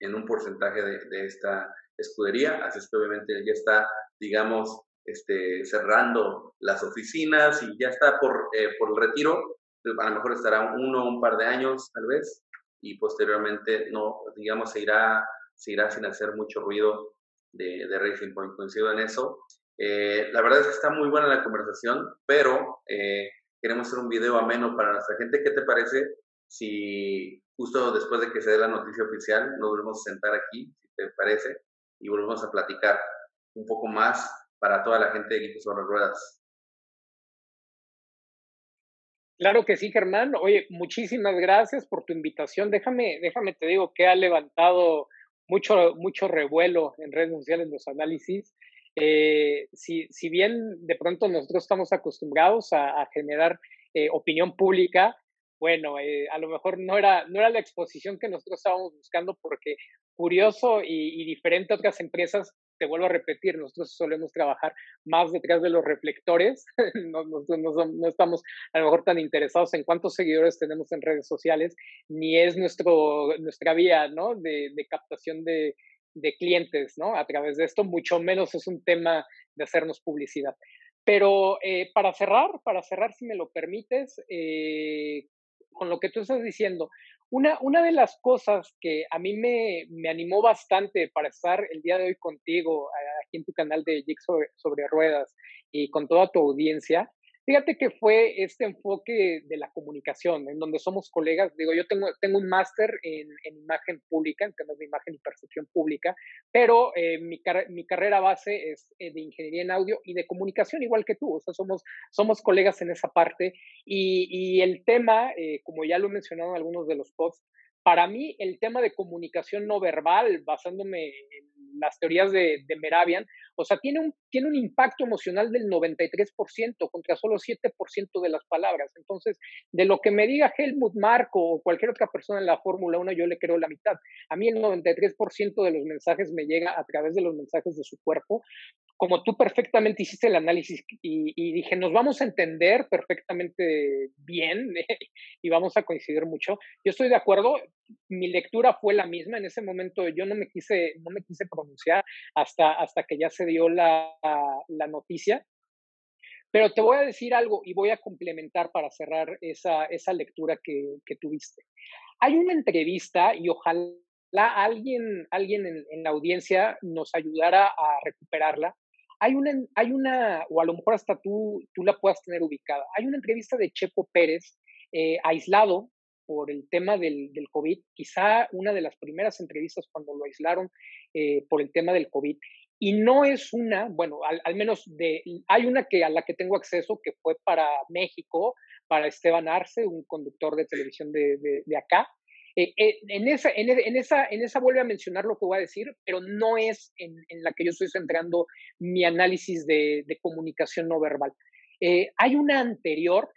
en 0.00 0.14
un 0.14 0.26
porcentaje 0.26 0.82
de, 0.82 1.24
esta 1.24 1.72
escudería, 1.96 2.64
así 2.64 2.78
es 2.78 2.88
que 2.90 2.96
obviamente 2.96 3.32
ya 3.46 3.52
está, 3.52 3.88
digamos, 4.20 4.82
este, 5.04 5.64
cerrando 5.64 6.54
las 6.58 6.82
oficinas 6.82 7.62
y 7.62 7.78
ya 7.78 7.88
está 7.88 8.18
por, 8.18 8.48
eh, 8.52 8.70
por 8.78 8.90
el 8.90 9.08
retiro, 9.08 9.56
a 10.00 10.10
lo 10.10 10.16
mejor 10.16 10.32
estará 10.32 10.74
uno 10.74 11.08
un 11.08 11.20
par 11.20 11.36
de 11.36 11.46
años 11.46 11.90
tal 11.92 12.06
vez, 12.06 12.42
y 12.80 12.98
posteriormente 12.98 13.90
no, 13.90 14.22
digamos, 14.34 14.72
se 14.72 14.80
irá, 14.80 15.26
se 15.54 15.72
irá 15.72 15.90
sin 15.90 16.04
hacer 16.06 16.34
mucho 16.34 16.60
ruido 16.60 17.14
de, 17.52 17.86
de 17.88 17.98
Racing 17.98 18.34
Point. 18.34 18.54
Coincido 18.54 18.92
en 18.92 19.00
eso. 19.00 19.38
Eh, 19.78 20.30
la 20.32 20.42
verdad 20.42 20.60
es 20.60 20.66
que 20.66 20.72
está 20.72 20.90
muy 20.90 21.08
buena 21.08 21.26
la 21.26 21.42
conversación, 21.44 22.06
pero 22.24 22.80
eh, 22.86 23.30
queremos 23.60 23.88
hacer 23.88 23.98
un 23.98 24.08
video 24.08 24.38
ameno 24.38 24.76
para 24.76 24.92
nuestra 24.92 25.16
gente. 25.16 25.42
¿Qué 25.42 25.50
te 25.50 25.62
parece 25.62 26.16
si 26.48 27.42
justo 27.56 27.92
después 27.92 28.20
de 28.20 28.32
que 28.32 28.40
se 28.40 28.50
dé 28.50 28.58
la 28.58 28.68
noticia 28.68 29.04
oficial 29.04 29.58
nos 29.58 29.70
volvemos 29.70 30.00
a 30.00 30.10
sentar 30.10 30.34
aquí, 30.34 30.72
si 30.80 30.88
te 30.96 31.10
parece, 31.16 31.62
y 32.00 32.08
volvemos 32.08 32.42
a 32.44 32.50
platicar 32.50 32.98
un 33.54 33.66
poco 33.66 33.86
más 33.86 34.30
para 34.58 34.82
toda 34.82 34.98
la 34.98 35.10
gente 35.12 35.34
de 35.34 35.44
Equipos 35.44 35.64
sobre 35.64 35.84
Ruedas? 35.84 36.45
Claro 39.38 39.64
que 39.66 39.76
sí, 39.76 39.92
Germán. 39.92 40.32
Oye, 40.40 40.66
muchísimas 40.70 41.36
gracias 41.36 41.86
por 41.86 42.04
tu 42.04 42.14
invitación. 42.14 42.70
Déjame, 42.70 43.18
déjame 43.20 43.52
te 43.52 43.66
digo 43.66 43.92
que 43.94 44.06
ha 44.06 44.14
levantado 44.14 45.08
mucho, 45.46 45.94
mucho 45.96 46.26
revuelo 46.26 46.94
en 46.98 47.12
redes 47.12 47.32
sociales 47.32 47.68
los 47.70 47.86
análisis. 47.86 48.54
Eh, 48.96 49.68
si, 49.74 50.06
si, 50.08 50.30
bien 50.30 50.86
de 50.86 50.96
pronto 50.96 51.28
nosotros 51.28 51.64
estamos 51.64 51.92
acostumbrados 51.92 52.72
a, 52.72 53.06
generar 53.12 53.60
eh, 53.92 54.08
opinión 54.10 54.56
pública, 54.56 55.14
bueno, 55.60 55.98
eh, 55.98 56.28
a 56.30 56.38
lo 56.38 56.48
mejor 56.48 56.78
no 56.78 56.96
era, 56.96 57.26
no 57.28 57.40
era 57.40 57.50
la 57.50 57.60
exposición 57.60 58.18
que 58.18 58.30
nosotros 58.30 58.58
estábamos 58.58 58.94
buscando 58.94 59.38
porque 59.42 59.76
curioso 60.14 60.82
y, 60.82 61.20
y 61.22 61.26
diferente 61.26 61.74
a 61.74 61.76
otras 61.76 62.00
empresas 62.00 62.54
te 62.78 62.86
vuelvo 62.86 63.06
a 63.06 63.10
repetir, 63.10 63.58
nosotros 63.58 63.94
solemos 63.94 64.32
trabajar 64.32 64.74
más 65.04 65.32
detrás 65.32 65.62
de 65.62 65.70
los 65.70 65.84
reflectores, 65.84 66.64
no, 66.94 67.24
estamos 68.08 68.42
a 68.72 68.78
lo 68.78 68.84
mejor 68.86 69.04
tan 69.04 69.18
interesados 69.18 69.74
en 69.74 69.84
cuántos 69.84 70.14
seguidores 70.14 70.58
tenemos 70.58 70.90
en 70.92 71.02
redes 71.02 71.26
sociales, 71.26 71.74
ni 72.08 72.38
es 72.38 72.56
nuestro, 72.56 73.36
nuestra 73.38 73.74
vía 73.74 74.08
¿no? 74.08 74.34
de, 74.34 74.72
captación 74.88 75.44
de, 75.44 75.74
de, 76.14 76.34
clientes 76.36 76.94
¿no? 76.96 77.16
a 77.16 77.26
través 77.26 77.56
de 77.56 77.64
esto, 77.64 77.84
mucho 77.84 78.20
menos 78.20 78.54
es 78.54 78.66
un 78.66 78.82
tema 78.84 79.26
de 79.54 79.64
hacernos 79.64 80.00
publicidad. 80.00 80.54
Pero 81.04 81.58
eh, 81.62 81.90
para 81.94 82.12
cerrar, 82.12 82.50
para 82.64 82.82
cerrar, 82.82 83.12
si 83.12 83.26
me 83.26 83.36
lo 83.36 83.50
permites, 83.50 84.20
eh, 84.28 85.26
con 85.70 85.88
lo 85.88 86.00
que 86.00 86.10
tú 86.10 86.20
estás 86.20 86.42
diciendo, 86.42 86.90
una, 87.30 87.58
una 87.60 87.82
de 87.82 87.92
las 87.92 88.18
cosas 88.20 88.74
que 88.80 89.04
a 89.10 89.18
mí 89.18 89.34
me, 89.36 89.86
me, 89.90 90.08
animó 90.08 90.42
bastante 90.42 91.10
para 91.12 91.28
estar 91.28 91.66
el 91.70 91.82
día 91.82 91.98
de 91.98 92.04
hoy 92.04 92.14
contigo, 92.16 92.88
aquí 93.24 93.38
en 93.38 93.44
tu 93.44 93.52
canal 93.52 93.82
de 93.84 94.02
Jig 94.02 94.18
sobre, 94.54 94.86
Ruedas 94.88 95.34
y 95.72 95.90
con 95.90 96.06
toda 96.06 96.28
tu 96.28 96.40
audiencia, 96.40 97.10
Fíjate 97.46 97.76
que 97.78 97.90
fue 97.90 98.42
este 98.42 98.64
enfoque 98.64 99.42
de 99.44 99.56
la 99.56 99.70
comunicación, 99.70 100.48
en 100.48 100.58
donde 100.58 100.80
somos 100.80 101.08
colegas. 101.10 101.56
Digo, 101.56 101.72
yo 101.72 101.86
tengo, 101.86 102.08
tengo 102.20 102.38
un 102.38 102.48
máster 102.48 102.98
en, 103.04 103.28
en, 103.44 103.56
imagen 103.58 104.02
pública, 104.08 104.44
en 104.44 104.52
temas 104.52 104.76
de 104.78 104.86
imagen 104.86 105.14
y 105.14 105.18
percepción 105.18 105.68
pública, 105.72 106.16
pero 106.50 106.90
eh, 106.96 107.18
mi, 107.20 107.40
mi, 107.68 107.86
carrera 107.86 108.18
base 108.18 108.72
es 108.72 108.92
eh, 108.98 109.12
de 109.12 109.20
ingeniería 109.20 109.62
en 109.62 109.70
audio 109.70 110.00
y 110.02 110.14
de 110.14 110.26
comunicación, 110.26 110.82
igual 110.82 111.04
que 111.04 111.14
tú. 111.14 111.36
O 111.36 111.40
sea, 111.40 111.54
somos, 111.54 111.84
somos 112.10 112.42
colegas 112.42 112.82
en 112.82 112.90
esa 112.90 113.08
parte. 113.08 113.52
Y, 113.84 114.26
y 114.28 114.62
el 114.62 114.84
tema, 114.84 115.30
eh, 115.36 115.60
como 115.62 115.84
ya 115.84 115.98
lo 115.98 116.08
he 116.08 116.12
mencionado 116.12 116.50
en 116.50 116.56
algunos 116.56 116.88
de 116.88 116.96
los 116.96 117.12
posts, 117.12 117.46
para 117.84 118.08
mí 118.08 118.34
el 118.40 118.58
tema 118.58 118.82
de 118.82 118.92
comunicación 118.92 119.68
no 119.68 119.78
verbal, 119.78 120.42
basándome 120.44 121.06
en 121.06 121.55
las 121.78 121.98
teorías 121.98 122.32
de, 122.32 122.62
de, 122.66 122.76
Meravian, 122.76 123.26
o 123.56 123.64
sea, 123.64 123.78
tiene 123.78 124.00
un, 124.00 124.14
tiene 124.30 124.48
un 124.48 124.54
impacto 124.54 125.04
emocional 125.04 125.50
del 125.50 125.64
93% 125.64 126.90
contra 126.90 127.16
solo 127.16 127.36
7% 127.36 128.22
de 128.22 128.28
las 128.28 128.44
palabras. 128.46 128.92
Entonces, 128.96 129.38
de 129.72 129.84
lo 129.84 130.00
que 130.00 130.10
me 130.10 130.26
diga 130.26 130.52
Helmut 130.56 130.94
Marko 130.94 131.40
o 131.40 131.62
cualquier 131.62 131.90
otra 131.90 132.06
persona 132.06 132.40
en 132.40 132.46
la 132.46 132.58
Fórmula 132.58 132.98
1, 132.98 133.12
yo 133.12 133.26
le 133.26 133.38
creo 133.38 133.58
la 133.58 133.68
mitad. 133.68 133.94
A 134.28 134.36
mí 134.36 134.48
el 134.48 134.56
93% 134.56 135.64
de 135.64 135.70
los 135.70 135.84
mensajes 135.84 136.32
me 136.32 136.44
llega 136.44 136.78
a 136.78 136.84
través 136.84 137.14
de 137.14 137.22
los 137.22 137.34
mensajes 137.34 137.76
de 137.76 137.84
su 137.84 137.96
cuerpo. 138.02 138.42
Como 138.96 139.22
tú 139.22 139.36
perfectamente 139.36 140.02
hiciste 140.02 140.28
el 140.28 140.36
análisis 140.36 140.82
y, 141.02 141.32
y 141.36 141.52
dije, 141.52 141.76
nos 141.76 141.92
vamos 141.92 142.20
a 142.20 142.24
entender 142.24 142.86
perfectamente 142.88 144.10
bien 144.16 144.72
y 145.42 145.48
vamos 145.48 145.76
a 145.76 145.82
coincidir 145.82 146.24
mucho. 146.24 146.58
Yo 146.84 146.90
estoy 146.90 147.08
de 147.08 147.16
acuerdo, 147.16 147.56
mi 148.08 148.28
lectura 148.28 148.74
fue 148.80 148.94
la 148.94 149.06
misma. 149.06 149.38
En 149.38 149.44
ese 149.44 149.62
momento 149.62 150.08
yo 150.08 150.24
no 150.24 150.34
me 150.34 150.48
quise, 150.48 150.94
no 151.00 151.10
me 151.10 151.22
quise 151.22 151.46
pronunciar 151.46 152.04
hasta, 152.34 152.72
hasta 152.72 153.02
que 153.02 153.18
ya 153.18 153.30
se 153.30 153.46
dio 153.46 153.68
la, 153.68 154.10
la 154.68 154.86
noticia. 154.86 155.44
Pero 156.50 156.72
te 156.72 156.80
voy 156.80 156.96
a 156.96 157.00
decir 157.00 157.34
algo 157.34 157.60
y 157.64 157.74
voy 157.74 157.90
a 157.90 157.98
complementar 157.98 158.70
para 158.72 158.90
cerrar 158.90 159.36
esa, 159.40 159.84
esa 159.86 160.12
lectura 160.12 160.58
que, 160.62 160.96
que 161.04 161.16
tuviste. 161.16 161.62
Hay 162.20 162.34
una 162.34 162.52
entrevista 162.52 163.34
y 163.34 163.48
ojalá 163.48 163.92
alguien, 164.32 165.26
alguien 165.30 165.66
en, 165.66 165.84
en, 165.90 166.02
la 166.02 166.10
audiencia 166.10 166.78
nos 166.82 167.14
ayudara 167.14 167.66
a 167.66 167.98
recuperarla. 168.04 168.74
Hay 169.18 169.34
una, 169.34 169.52
hay 169.74 169.92
una, 169.92 170.44
o 170.50 170.60
a 170.60 170.64
lo 170.64 170.74
mejor 170.74 170.94
hasta 170.94 171.18
tú, 171.20 171.62
tú 171.74 171.84
la 171.84 171.96
puedas 171.96 172.22
tener 172.22 172.42
ubicada. 172.42 172.84
Hay 172.96 173.06
una 173.06 173.16
entrevista 173.16 173.56
de 173.56 173.70
Checo 173.70 174.08
Pérez 174.12 174.58
eh, 174.92 175.18
aislado 175.24 175.90
por 176.26 176.50
el 176.50 176.68
tema 176.68 176.98
del, 176.98 177.32
del, 177.32 177.48
COVID, 177.50 177.78
quizá 177.94 178.48
una 178.52 178.72
de 178.72 178.80
las 178.80 178.96
primeras 178.96 179.40
entrevistas 179.40 179.86
cuando 179.90 180.14
lo 180.14 180.24
aislaron 180.24 180.70
eh, 181.14 181.46
por 181.48 181.62
el 181.62 181.72
tema 181.72 181.92
del 181.92 182.10
COVID. 182.10 182.36
Y 182.78 182.92
no 182.92 183.24
es 183.24 183.52
una, 183.52 183.88
bueno, 183.88 184.18
al, 184.24 184.40
al, 184.44 184.54
menos 184.54 184.82
de, 184.86 185.22
hay 185.48 185.66
una 185.66 185.86
que 185.88 186.04
a 186.04 186.10
la 186.10 186.22
que 186.22 186.34
tengo 186.34 186.56
acceso 186.56 187.00
que 187.02 187.12
fue 187.22 187.36
para 187.44 187.66
México, 187.88 188.54
para 188.86 189.06
Esteban 189.06 189.48
Arce, 189.48 189.86
un 189.86 190.04
conductor 190.04 190.56
de 190.56 190.66
televisión 190.66 191.10
de, 191.10 191.38
de, 191.38 191.62
de 191.64 191.76
acá. 191.76 192.06
Eh, 192.58 192.72
eh, 192.78 192.98
en, 193.08 193.28
esa, 193.28 193.50
en, 193.54 193.68
en, 193.68 193.96
esa, 193.96 194.24
en 194.24 194.42
esa 194.42 194.60
vuelve 194.60 194.80
a 194.80 194.84
mencionar 194.84 195.26
lo 195.26 195.36
que 195.36 195.44
voy 195.44 195.58
a 195.58 195.60
decir, 195.60 195.94
pero 196.04 196.20
no 196.20 196.56
es 196.56 196.92
en, 196.96 197.14
la 197.42 197.52
que 197.52 197.64
yo 197.64 197.70
estoy 197.70 197.88
centrando 197.88 198.46
mi 198.78 199.04
análisis 199.04 199.66
de, 199.66 200.04
de 200.06 200.18
comunicación 200.20 200.88
no 200.88 200.98
verbal. 200.98 201.32
Eh, 201.80 202.08
hay 202.16 202.34
una 202.34 202.60
anterior 202.60 203.28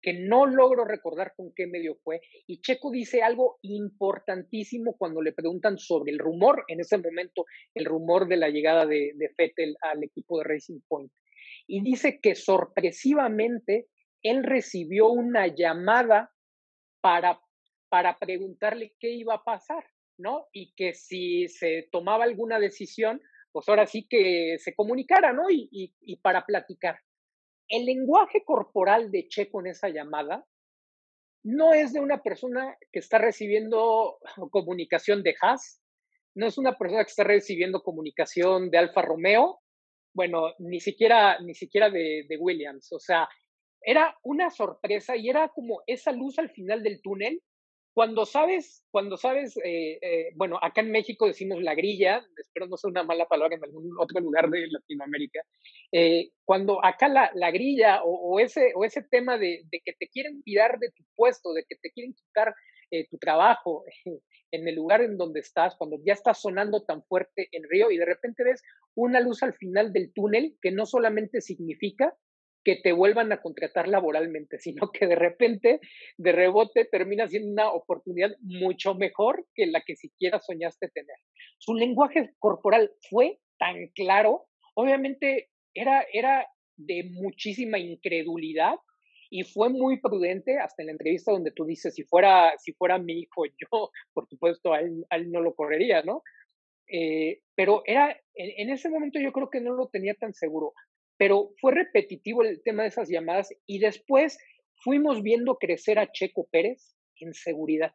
que 0.00 0.14
no 0.14 0.46
logro 0.46 0.84
recordar 0.84 1.32
con 1.36 1.52
qué 1.54 1.66
medio 1.66 1.96
fue, 2.02 2.20
y 2.46 2.60
Checo 2.60 2.90
dice 2.90 3.22
algo 3.22 3.58
importantísimo 3.62 4.96
cuando 4.98 5.22
le 5.22 5.32
preguntan 5.32 5.78
sobre 5.78 6.10
el 6.10 6.18
rumor, 6.18 6.64
en 6.66 6.80
ese 6.80 6.98
momento 6.98 7.44
el 7.74 7.84
rumor 7.84 8.26
de 8.26 8.36
la 8.36 8.48
llegada 8.48 8.84
de, 8.84 9.12
de 9.14 9.28
Fettel 9.36 9.76
al 9.80 10.02
equipo 10.02 10.38
de 10.38 10.44
Racing 10.44 10.80
Point, 10.88 11.12
y 11.68 11.82
dice 11.82 12.18
que 12.20 12.34
sorpresivamente 12.34 13.86
él 14.22 14.42
recibió 14.42 15.08
una 15.08 15.46
llamada 15.46 16.32
para, 17.00 17.40
para 17.92 18.18
preguntarle 18.18 18.94
qué 18.98 19.10
iba 19.10 19.34
a 19.34 19.44
pasar, 19.44 19.84
¿no? 20.16 20.48
Y 20.50 20.72
que 20.72 20.94
si 20.94 21.46
se 21.48 21.90
tomaba 21.92 22.24
alguna 22.24 22.58
decisión, 22.58 23.20
pues 23.52 23.68
ahora 23.68 23.86
sí 23.86 24.06
que 24.08 24.56
se 24.58 24.74
comunicara, 24.74 25.34
¿no? 25.34 25.50
Y, 25.50 25.92
para 26.22 26.46
platicar 26.46 26.98
el 27.68 27.84
lenguaje 27.84 28.44
corporal 28.46 29.10
de 29.10 29.28
Checo 29.28 29.60
en 29.60 29.66
esa 29.66 29.90
llamada 29.90 30.42
no 31.44 31.74
es 31.74 31.92
de 31.92 32.00
una 32.00 32.22
persona 32.22 32.78
que 32.90 33.00
está 33.00 33.18
recibiendo 33.18 34.16
comunicación 34.50 35.22
de 35.22 35.34
Haas, 35.38 35.82
no 36.34 36.46
es 36.46 36.56
una 36.56 36.78
persona 36.78 37.04
que 37.04 37.10
está 37.10 37.24
recibiendo 37.24 37.82
comunicación 37.82 38.70
de 38.70 38.78
Alfa 38.78 39.02
Romeo, 39.02 39.60
bueno, 40.14 40.54
ni 40.60 40.80
siquiera, 40.80 41.38
ni 41.40 41.54
siquiera 41.54 41.90
de, 41.90 42.24
de 42.26 42.38
Williams. 42.38 42.90
O 42.90 42.98
sea, 42.98 43.28
era 43.82 44.16
una 44.22 44.50
sorpresa 44.50 45.14
y 45.14 45.28
era 45.28 45.48
como 45.48 45.82
esa 45.86 46.10
luz 46.12 46.38
al 46.38 46.48
final 46.48 46.82
del 46.82 47.02
túnel 47.02 47.42
cuando 47.94 48.24
sabes, 48.24 48.84
cuando 48.90 49.16
sabes, 49.16 49.56
eh, 49.58 49.98
eh, 50.00 50.30
bueno, 50.34 50.58
acá 50.62 50.80
en 50.80 50.90
México 50.90 51.26
decimos 51.26 51.62
la 51.62 51.74
grilla, 51.74 52.24
espero 52.36 52.66
no 52.66 52.76
sea 52.76 52.88
una 52.88 53.02
mala 53.02 53.26
palabra 53.26 53.56
en 53.56 53.64
algún 53.64 53.94
otro 53.98 54.20
lugar 54.20 54.48
de 54.48 54.66
Latinoamérica, 54.68 55.42
eh, 55.92 56.30
cuando 56.44 56.82
acá 56.84 57.08
la, 57.08 57.30
la 57.34 57.50
grilla 57.50 58.02
o, 58.02 58.40
ese, 58.40 58.72
o 58.74 58.84
ese 58.84 59.02
tema 59.02 59.36
de, 59.36 59.64
que 59.70 59.92
te 59.92 60.08
quieren 60.08 60.42
tirar 60.42 60.78
de 60.78 60.90
tu 60.90 61.04
puesto, 61.14 61.52
de 61.52 61.64
que 61.68 61.76
te 61.76 61.90
quieren 61.90 62.14
quitar 62.14 62.54
eh, 62.90 63.06
tu 63.08 63.18
trabajo 63.18 63.84
en 64.50 64.68
el 64.68 64.74
lugar 64.74 65.02
en 65.02 65.18
donde 65.18 65.40
estás, 65.40 65.76
cuando 65.76 65.98
ya 66.04 66.14
está 66.14 66.32
sonando 66.32 66.84
tan 66.84 67.02
fuerte 67.04 67.48
el 67.52 67.64
río 67.68 67.90
y 67.90 67.98
de 67.98 68.06
repente 68.06 68.42
ves 68.44 68.62
una 68.94 69.20
luz 69.20 69.42
al 69.42 69.54
final 69.54 69.92
del 69.92 70.12
túnel 70.14 70.56
que 70.62 70.70
no 70.70 70.86
solamente 70.86 71.40
significa 71.42 72.14
que 72.64 72.76
te 72.76 72.92
vuelvan 72.92 73.32
a 73.32 73.40
contratar 73.40 73.88
laboralmente, 73.88 74.58
sino 74.58 74.90
que 74.90 75.06
de 75.06 75.16
repente, 75.16 75.80
de 76.16 76.32
rebote, 76.32 76.84
termina 76.84 77.28
siendo 77.28 77.50
una 77.50 77.70
oportunidad 77.70 78.30
mucho 78.40 78.94
mejor 78.94 79.46
que 79.54 79.66
la 79.66 79.82
que 79.82 79.96
siquiera 79.96 80.40
soñaste 80.40 80.88
tener. 80.88 81.16
Su 81.58 81.74
lenguaje 81.74 82.34
corporal 82.38 82.92
fue 83.10 83.38
tan 83.58 83.88
claro, 83.94 84.46
obviamente 84.74 85.50
era, 85.74 86.04
era 86.12 86.46
de 86.76 87.04
muchísima 87.12 87.78
incredulidad 87.78 88.74
y 89.30 89.44
fue 89.44 89.70
muy 89.70 90.00
prudente 90.00 90.58
hasta 90.58 90.82
en 90.82 90.86
la 90.86 90.92
entrevista 90.92 91.32
donde 91.32 91.52
tú 91.52 91.64
dices, 91.64 91.94
si 91.94 92.04
fuera, 92.04 92.52
si 92.58 92.72
fuera 92.72 92.98
mi 92.98 93.20
hijo, 93.20 93.44
yo, 93.72 93.90
por 94.12 94.28
supuesto, 94.28 94.72
a 94.72 94.80
él, 94.80 95.30
no 95.30 95.40
lo 95.40 95.54
correría, 95.54 96.02
¿no? 96.02 96.22
Eh, 96.86 97.40
pero 97.54 97.82
era, 97.86 98.10
en, 98.34 98.68
en, 98.68 98.70
ese 98.70 98.90
momento 98.90 99.18
yo 99.18 99.32
creo 99.32 99.48
que 99.48 99.62
no 99.62 99.72
lo 99.72 99.88
tenía 99.88 100.14
tan 100.14 100.34
seguro 100.34 100.74
pero 101.16 101.52
fue 101.60 101.74
repetitivo 101.74 102.42
el 102.42 102.62
tema 102.62 102.82
de 102.82 102.88
esas 102.88 103.08
llamadas 103.08 103.48
y 103.66 103.78
después 103.78 104.38
fuimos 104.82 105.22
viendo 105.22 105.56
crecer 105.56 105.98
a 105.98 106.10
Checo 106.10 106.48
Pérez 106.50 106.96
en 107.20 107.34
seguridad. 107.34 107.92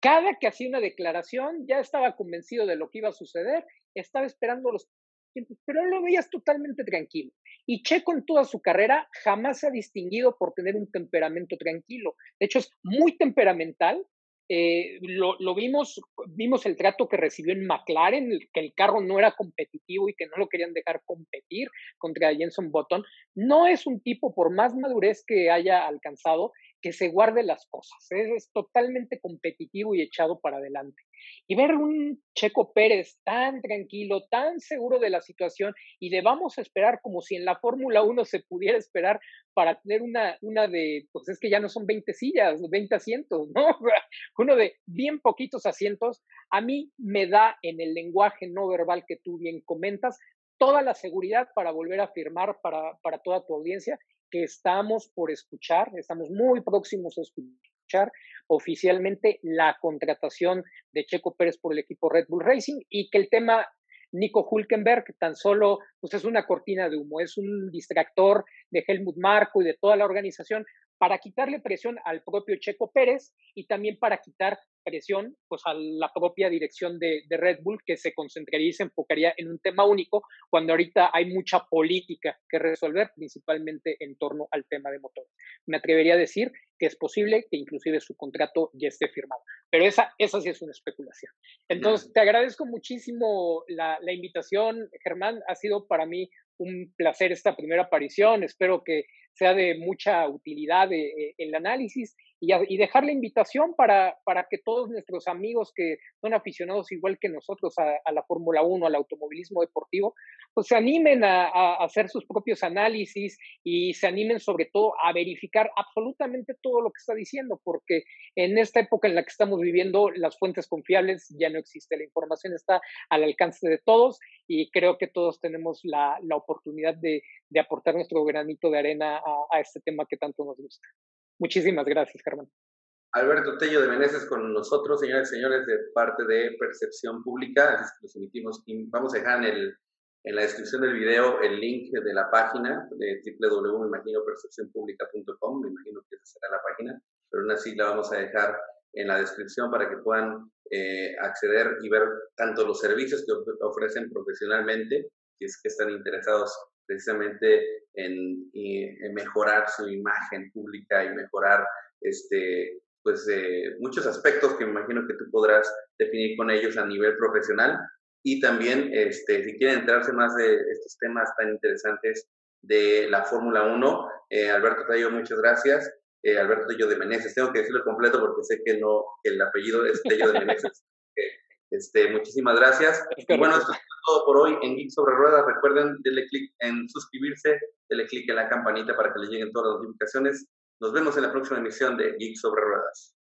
Cada 0.00 0.36
que 0.38 0.46
hacía 0.46 0.68
una 0.68 0.80
declaración 0.80 1.66
ya 1.66 1.80
estaba 1.80 2.14
convencido 2.14 2.66
de 2.66 2.76
lo 2.76 2.88
que 2.90 2.98
iba 2.98 3.08
a 3.08 3.12
suceder, 3.12 3.64
estaba 3.94 4.26
esperando 4.26 4.70
los 4.70 4.88
tiempos, 5.32 5.58
pero 5.64 5.84
lo 5.86 6.02
veías 6.02 6.30
totalmente 6.30 6.84
tranquilo. 6.84 7.32
Y 7.66 7.82
Checo 7.82 8.14
en 8.14 8.24
toda 8.24 8.44
su 8.44 8.60
carrera 8.60 9.08
jamás 9.24 9.60
se 9.60 9.66
ha 9.66 9.70
distinguido 9.70 10.36
por 10.38 10.52
tener 10.54 10.76
un 10.76 10.90
temperamento 10.90 11.56
tranquilo. 11.56 12.14
De 12.38 12.46
hecho, 12.46 12.60
es 12.60 12.70
muy 12.82 13.16
temperamental, 13.16 14.06
eh, 14.48 14.98
lo, 15.02 15.36
lo, 15.40 15.54
vimos, 15.54 16.00
vimos 16.28 16.64
el 16.64 16.76
trato 16.76 17.08
que 17.08 17.16
recibió 17.18 17.52
en 17.52 17.66
McLaren, 17.66 18.30
que 18.52 18.60
el 18.60 18.72
carro 18.74 19.00
no 19.00 19.18
era 19.18 19.32
competitivo 19.32 20.08
y 20.08 20.14
que 20.14 20.26
no 20.26 20.36
lo 20.38 20.48
querían 20.48 20.72
dejar 20.72 21.02
competir 21.04 21.68
contra 21.98 22.34
Jenson 22.34 22.70
Button. 22.70 23.04
No 23.34 23.66
es 23.66 23.86
un 23.86 24.00
tipo, 24.00 24.34
por 24.34 24.54
más 24.54 24.74
madurez 24.74 25.22
que 25.26 25.50
haya 25.50 25.86
alcanzado, 25.86 26.52
que 26.80 26.92
se 26.92 27.08
guarde 27.08 27.42
las 27.42 27.66
cosas. 27.66 27.98
Es, 28.10 28.28
es, 28.36 28.52
totalmente 28.52 29.20
competitivo 29.20 29.94
y 29.94 30.02
echado 30.02 30.40
para 30.40 30.58
adelante. 30.58 31.02
Y 31.46 31.56
ver 31.56 31.74
un 31.74 32.22
Checo 32.34 32.72
Pérez 32.72 33.18
tan 33.24 33.60
tranquilo, 33.60 34.26
tan 34.30 34.60
seguro 34.60 34.98
de 34.98 35.10
la 35.10 35.20
situación 35.20 35.74
y 35.98 36.10
de 36.10 36.22
vamos 36.22 36.58
a 36.58 36.62
esperar 36.62 37.00
como 37.02 37.20
si 37.20 37.36
en 37.36 37.44
la 37.44 37.58
Fórmula 37.58 38.02
1 38.02 38.24
se 38.24 38.40
pudiera 38.40 38.78
esperar 38.78 39.20
para 39.54 39.80
tener 39.80 40.02
una, 40.02 40.38
una 40.40 40.68
de, 40.68 41.08
pues 41.12 41.28
es 41.28 41.40
que 41.40 41.50
ya 41.50 41.58
no 41.58 41.68
son 41.68 41.86
20 41.86 42.12
sillas, 42.14 42.60
20 42.70 42.94
asientos, 42.94 43.48
¿no? 43.54 43.66
Uno 44.38 44.56
de 44.56 44.76
bien 44.86 45.20
poquitos 45.20 45.66
asientos, 45.66 46.22
a 46.50 46.60
mí 46.60 46.92
me 46.96 47.26
da 47.26 47.56
en 47.62 47.80
el 47.80 47.94
lenguaje 47.94 48.48
no 48.48 48.68
verbal 48.68 49.04
que 49.06 49.16
tú 49.16 49.38
bien 49.38 49.60
comentas 49.64 50.18
toda 50.58 50.82
la 50.82 50.94
seguridad 50.94 51.48
para 51.54 51.70
volver 51.70 52.00
a 52.00 52.04
afirmar 52.04 52.58
para, 52.62 52.98
para 53.02 53.18
toda 53.18 53.44
tu 53.46 53.54
audiencia 53.54 53.98
que 54.30 54.42
estamos 54.42 55.10
por 55.14 55.30
escuchar, 55.30 55.90
estamos 55.96 56.28
muy 56.30 56.60
próximos 56.60 57.16
a 57.16 57.22
escuchar 57.22 58.12
oficialmente 58.48 59.40
la 59.42 59.76
contratación 59.80 60.64
de 60.92 61.06
Checo 61.06 61.34
Pérez 61.34 61.58
por 61.58 61.72
el 61.72 61.78
equipo 61.78 62.08
Red 62.08 62.26
Bull 62.28 62.44
Racing 62.44 62.80
y 62.90 63.08
que 63.10 63.18
el 63.18 63.28
tema 63.30 63.66
Nico 64.12 64.46
Hulkenberg 64.50 65.04
tan 65.18 65.36
solo 65.36 65.78
pues 66.00 66.14
es 66.14 66.24
una 66.24 66.46
cortina 66.46 66.88
de 66.88 66.96
humo, 66.96 67.20
es 67.20 67.36
un 67.36 67.70
distractor 67.70 68.44
de 68.70 68.84
Helmut 68.86 69.16
Marko 69.18 69.62
y 69.62 69.66
de 69.66 69.76
toda 69.80 69.96
la 69.96 70.04
organización 70.04 70.64
para 70.98 71.18
quitarle 71.18 71.60
presión 71.60 71.96
al 72.04 72.22
propio 72.22 72.56
Checo 72.58 72.90
Pérez 72.92 73.32
y 73.54 73.66
también 73.66 73.98
para 73.98 74.18
quitar 74.18 74.58
presión 74.84 75.36
pues, 75.48 75.62
a 75.66 75.74
la 75.74 76.10
propia 76.14 76.48
dirección 76.48 76.98
de, 76.98 77.22
de, 77.28 77.36
Red 77.36 77.58
Bull 77.62 77.78
que 77.84 77.96
se 77.96 78.14
concentraría 78.14 78.68
y 78.68 78.72
se 78.72 78.84
enfocaría 78.84 79.34
en 79.36 79.48
un 79.48 79.58
tema 79.58 79.84
único 79.84 80.22
cuando 80.50 80.72
ahorita 80.72 81.10
hay 81.12 81.26
mucha 81.26 81.60
política 81.70 82.38
que 82.48 82.58
resolver, 82.58 83.10
principalmente 83.14 83.96
en 84.00 84.16
torno 84.16 84.48
al 84.50 84.64
tema 84.66 84.90
de 84.90 84.98
motores. 84.98 85.30
Me 85.66 85.76
atrevería 85.76 86.14
a 86.14 86.18
decir 86.18 86.52
que 86.78 86.86
es 86.86 86.96
posible 86.96 87.46
que 87.50 87.56
inclusive 87.56 88.00
su 88.00 88.16
contrato 88.16 88.70
ya 88.74 88.88
esté 88.88 89.08
firmado, 89.08 89.42
pero 89.70 89.84
esa, 89.84 90.12
esa 90.18 90.40
sí 90.40 90.48
es 90.48 90.62
una 90.62 90.72
especulación. 90.72 91.32
Entonces, 91.68 92.12
te 92.12 92.20
agradezco 92.20 92.64
muchísimo 92.66 93.64
la, 93.68 93.98
la 94.00 94.12
invitación, 94.12 94.88
Germán, 95.02 95.40
ha 95.48 95.54
sido 95.54 95.86
para 95.86 96.06
mí 96.06 96.30
un 96.58 96.92
placer 96.96 97.32
esta 97.32 97.56
primera 97.56 97.84
aparición, 97.84 98.42
espero 98.42 98.82
que 98.84 99.04
sea 99.38 99.54
de 99.54 99.78
mucha 99.78 100.28
utilidad 100.28 100.92
eh, 100.92 101.34
el 101.38 101.54
análisis 101.54 102.16
y, 102.40 102.76
dejar 102.76 103.04
la 103.04 103.12
invitación 103.12 103.74
para, 103.74 104.16
para 104.24 104.46
que 104.48 104.58
todos 104.58 104.88
nuestros 104.88 105.26
amigos 105.26 105.72
que 105.74 105.98
son 106.20 106.34
aficionados 106.34 106.92
igual 106.92 107.18
que 107.20 107.28
nosotros 107.28 107.74
a, 107.78 108.12
la 108.12 108.22
Fórmula 108.22 108.62
1, 108.62 108.86
al 108.86 108.94
automovilismo 108.94 109.60
deportivo, 109.60 110.14
pues 110.54 110.68
se 110.68 110.76
animen 110.76 111.24
a, 111.24 111.48
a, 111.48 111.84
hacer 111.84 112.08
sus 112.08 112.26
propios 112.26 112.62
análisis 112.62 113.38
y 113.64 113.94
se 113.94 114.06
animen 114.06 114.40
sobre 114.40 114.66
todo 114.72 114.94
a 115.02 115.12
verificar 115.12 115.70
absolutamente 115.76 116.54
todo 116.62 116.80
lo 116.80 116.90
que 116.90 116.98
está 116.98 117.14
diciendo, 117.14 117.60
porque 117.64 118.04
en 118.36 118.56
esta 118.58 118.80
época 118.80 119.08
en 119.08 119.14
la 119.14 119.22
que 119.22 119.30
estamos 119.30 119.60
viviendo, 119.60 120.10
las 120.10 120.38
fuentes 120.38 120.68
confiables 120.68 121.34
ya 121.38 121.50
no 121.50 121.58
existen, 121.58 121.98
la 121.98 122.04
información 122.04 122.54
está 122.54 122.80
al 123.10 123.24
alcance 123.24 123.68
de 123.68 123.78
todos 123.84 124.18
y 124.46 124.70
creo 124.70 124.96
que 124.96 125.08
todos 125.08 125.40
tenemos 125.40 125.80
la, 125.82 126.18
la 126.22 126.36
oportunidad 126.36 126.94
de, 126.94 127.22
de, 127.48 127.60
aportar 127.60 127.94
nuestro 127.94 128.24
granito 128.24 128.70
de 128.70 128.78
arena 128.78 129.18
a, 129.18 129.56
a 129.56 129.60
este 129.60 129.80
tema 129.80 130.06
que 130.08 130.16
tanto 130.16 130.44
nos 130.44 130.56
gusta. 130.56 130.88
Muchísimas 131.38 131.86
gracias, 131.86 132.22
Germán. 132.22 132.50
Alberto 133.12 133.56
Tello 133.56 133.80
de 133.80 133.88
Meneses 133.88 134.26
con 134.26 134.52
nosotros, 134.52 135.00
señores 135.00 135.32
y 135.32 135.36
señores, 135.36 135.64
de 135.66 135.78
parte 135.94 136.26
de 136.26 136.54
Percepción 136.58 137.22
Pública. 137.22 137.90
Los 138.02 138.14
emitimos, 138.16 138.62
vamos 138.90 139.14
a 139.14 139.18
dejar 139.18 139.46
en, 139.46 139.74
la 140.24 140.42
descripción 140.42 140.82
del 140.82 140.92
video 140.92 141.40
el 141.40 141.58
link 141.58 141.90
de 141.90 142.12
la 142.12 142.30
página 142.30 142.86
de 142.98 143.22
www.percepcionpublica.com. 143.40 145.62
Me 145.62 145.68
imagino 145.68 146.02
que 146.08 146.16
esa 146.16 146.26
será 146.26 146.50
la 146.50 146.60
página, 146.62 147.00
pero 147.30 147.44
aún 147.44 147.52
así 147.52 147.74
la 147.74 147.88
vamos 147.90 148.12
a 148.12 148.18
dejar 148.18 148.54
en 148.92 149.08
la 149.08 149.18
descripción 149.18 149.70
para 149.70 149.88
que 149.88 149.96
puedan 149.98 150.50
eh, 150.70 151.16
acceder 151.20 151.78
y 151.82 151.88
ver 151.88 152.06
tanto 152.36 152.66
los 152.66 152.78
servicios 152.78 153.24
que 153.24 153.32
ofrecen 153.64 154.10
profesionalmente, 154.10 155.08
si 155.38 155.46
es 155.46 155.58
que 155.62 155.68
están 155.68 155.88
interesados 155.90 156.54
precisamente 156.88 157.84
en, 157.94 158.50
mejorar 159.14 159.68
su 159.68 159.88
imagen 159.88 160.50
pública 160.52 161.04
y 161.04 161.14
mejorar 161.14 161.64
este, 162.00 162.80
pues, 163.02 163.28
eh, 163.28 163.76
muchos 163.80 164.06
aspectos 164.06 164.54
que 164.54 164.64
me 164.64 164.72
imagino 164.72 165.06
que 165.06 165.14
tú 165.14 165.30
podrás 165.30 165.72
definir 165.98 166.36
con 166.36 166.50
ellos 166.50 166.76
a 166.76 166.86
nivel 166.86 167.16
profesional. 167.16 167.78
Y 168.24 168.40
también, 168.40 168.90
este, 168.92 169.44
si 169.44 169.56
quieren 169.56 169.80
enterarse 169.80 170.12
más 170.12 170.34
de 170.34 170.56
estos 170.70 170.96
temas 170.98 171.30
tan 171.36 171.50
interesantes 171.50 172.28
de 172.62 173.08
la 173.08 173.24
Fórmula 173.24 173.64
1, 173.64 174.08
eh, 174.30 174.50
Alberto 174.50 174.84
Tallo, 174.88 175.10
muchas 175.10 175.38
gracias. 175.38 175.92
Eh, 176.22 176.36
Alberto 176.36 176.66
Tello 176.66 176.88
de 176.88 176.96
Meneses, 176.96 177.34
tengo 177.34 177.52
que 177.52 177.60
decirlo 177.60 177.84
completo 177.84 178.18
porque 178.18 178.42
sé 178.42 178.60
que 178.64 178.78
no, 178.78 179.04
que 179.22 179.30
el 179.30 179.40
apellido 179.40 179.86
es 179.86 180.02
Tello 180.02 180.32
de 180.32 180.40
Meneses. 180.40 180.84
Este, 181.70 182.10
muchísimas 182.10 182.58
gracias. 182.58 183.06
Y 183.16 183.36
bueno, 183.36 183.58
esto 183.58 183.72
es 183.72 183.78
todo 184.06 184.24
por 184.24 184.36
hoy 184.38 184.56
en 184.62 184.76
Geek 184.76 184.90
sobre 184.90 185.14
Ruedas. 185.14 185.44
Recuerden, 185.46 185.96
denle 186.02 186.26
clic 186.28 186.52
en 186.60 186.88
suscribirse, 186.88 187.60
denle 187.88 188.06
clic 188.06 188.28
en 188.30 188.36
la 188.36 188.48
campanita 188.48 188.96
para 188.96 189.12
que 189.12 189.20
les 189.20 189.30
lleguen 189.30 189.52
todas 189.52 189.74
las 189.74 189.82
notificaciones. 189.82 190.46
Nos 190.80 190.92
vemos 190.92 191.16
en 191.16 191.22
la 191.24 191.32
próxima 191.32 191.58
emisión 191.58 191.96
de 191.96 192.16
Geek 192.18 192.36
sobre 192.36 192.62
Ruedas. 192.62 193.17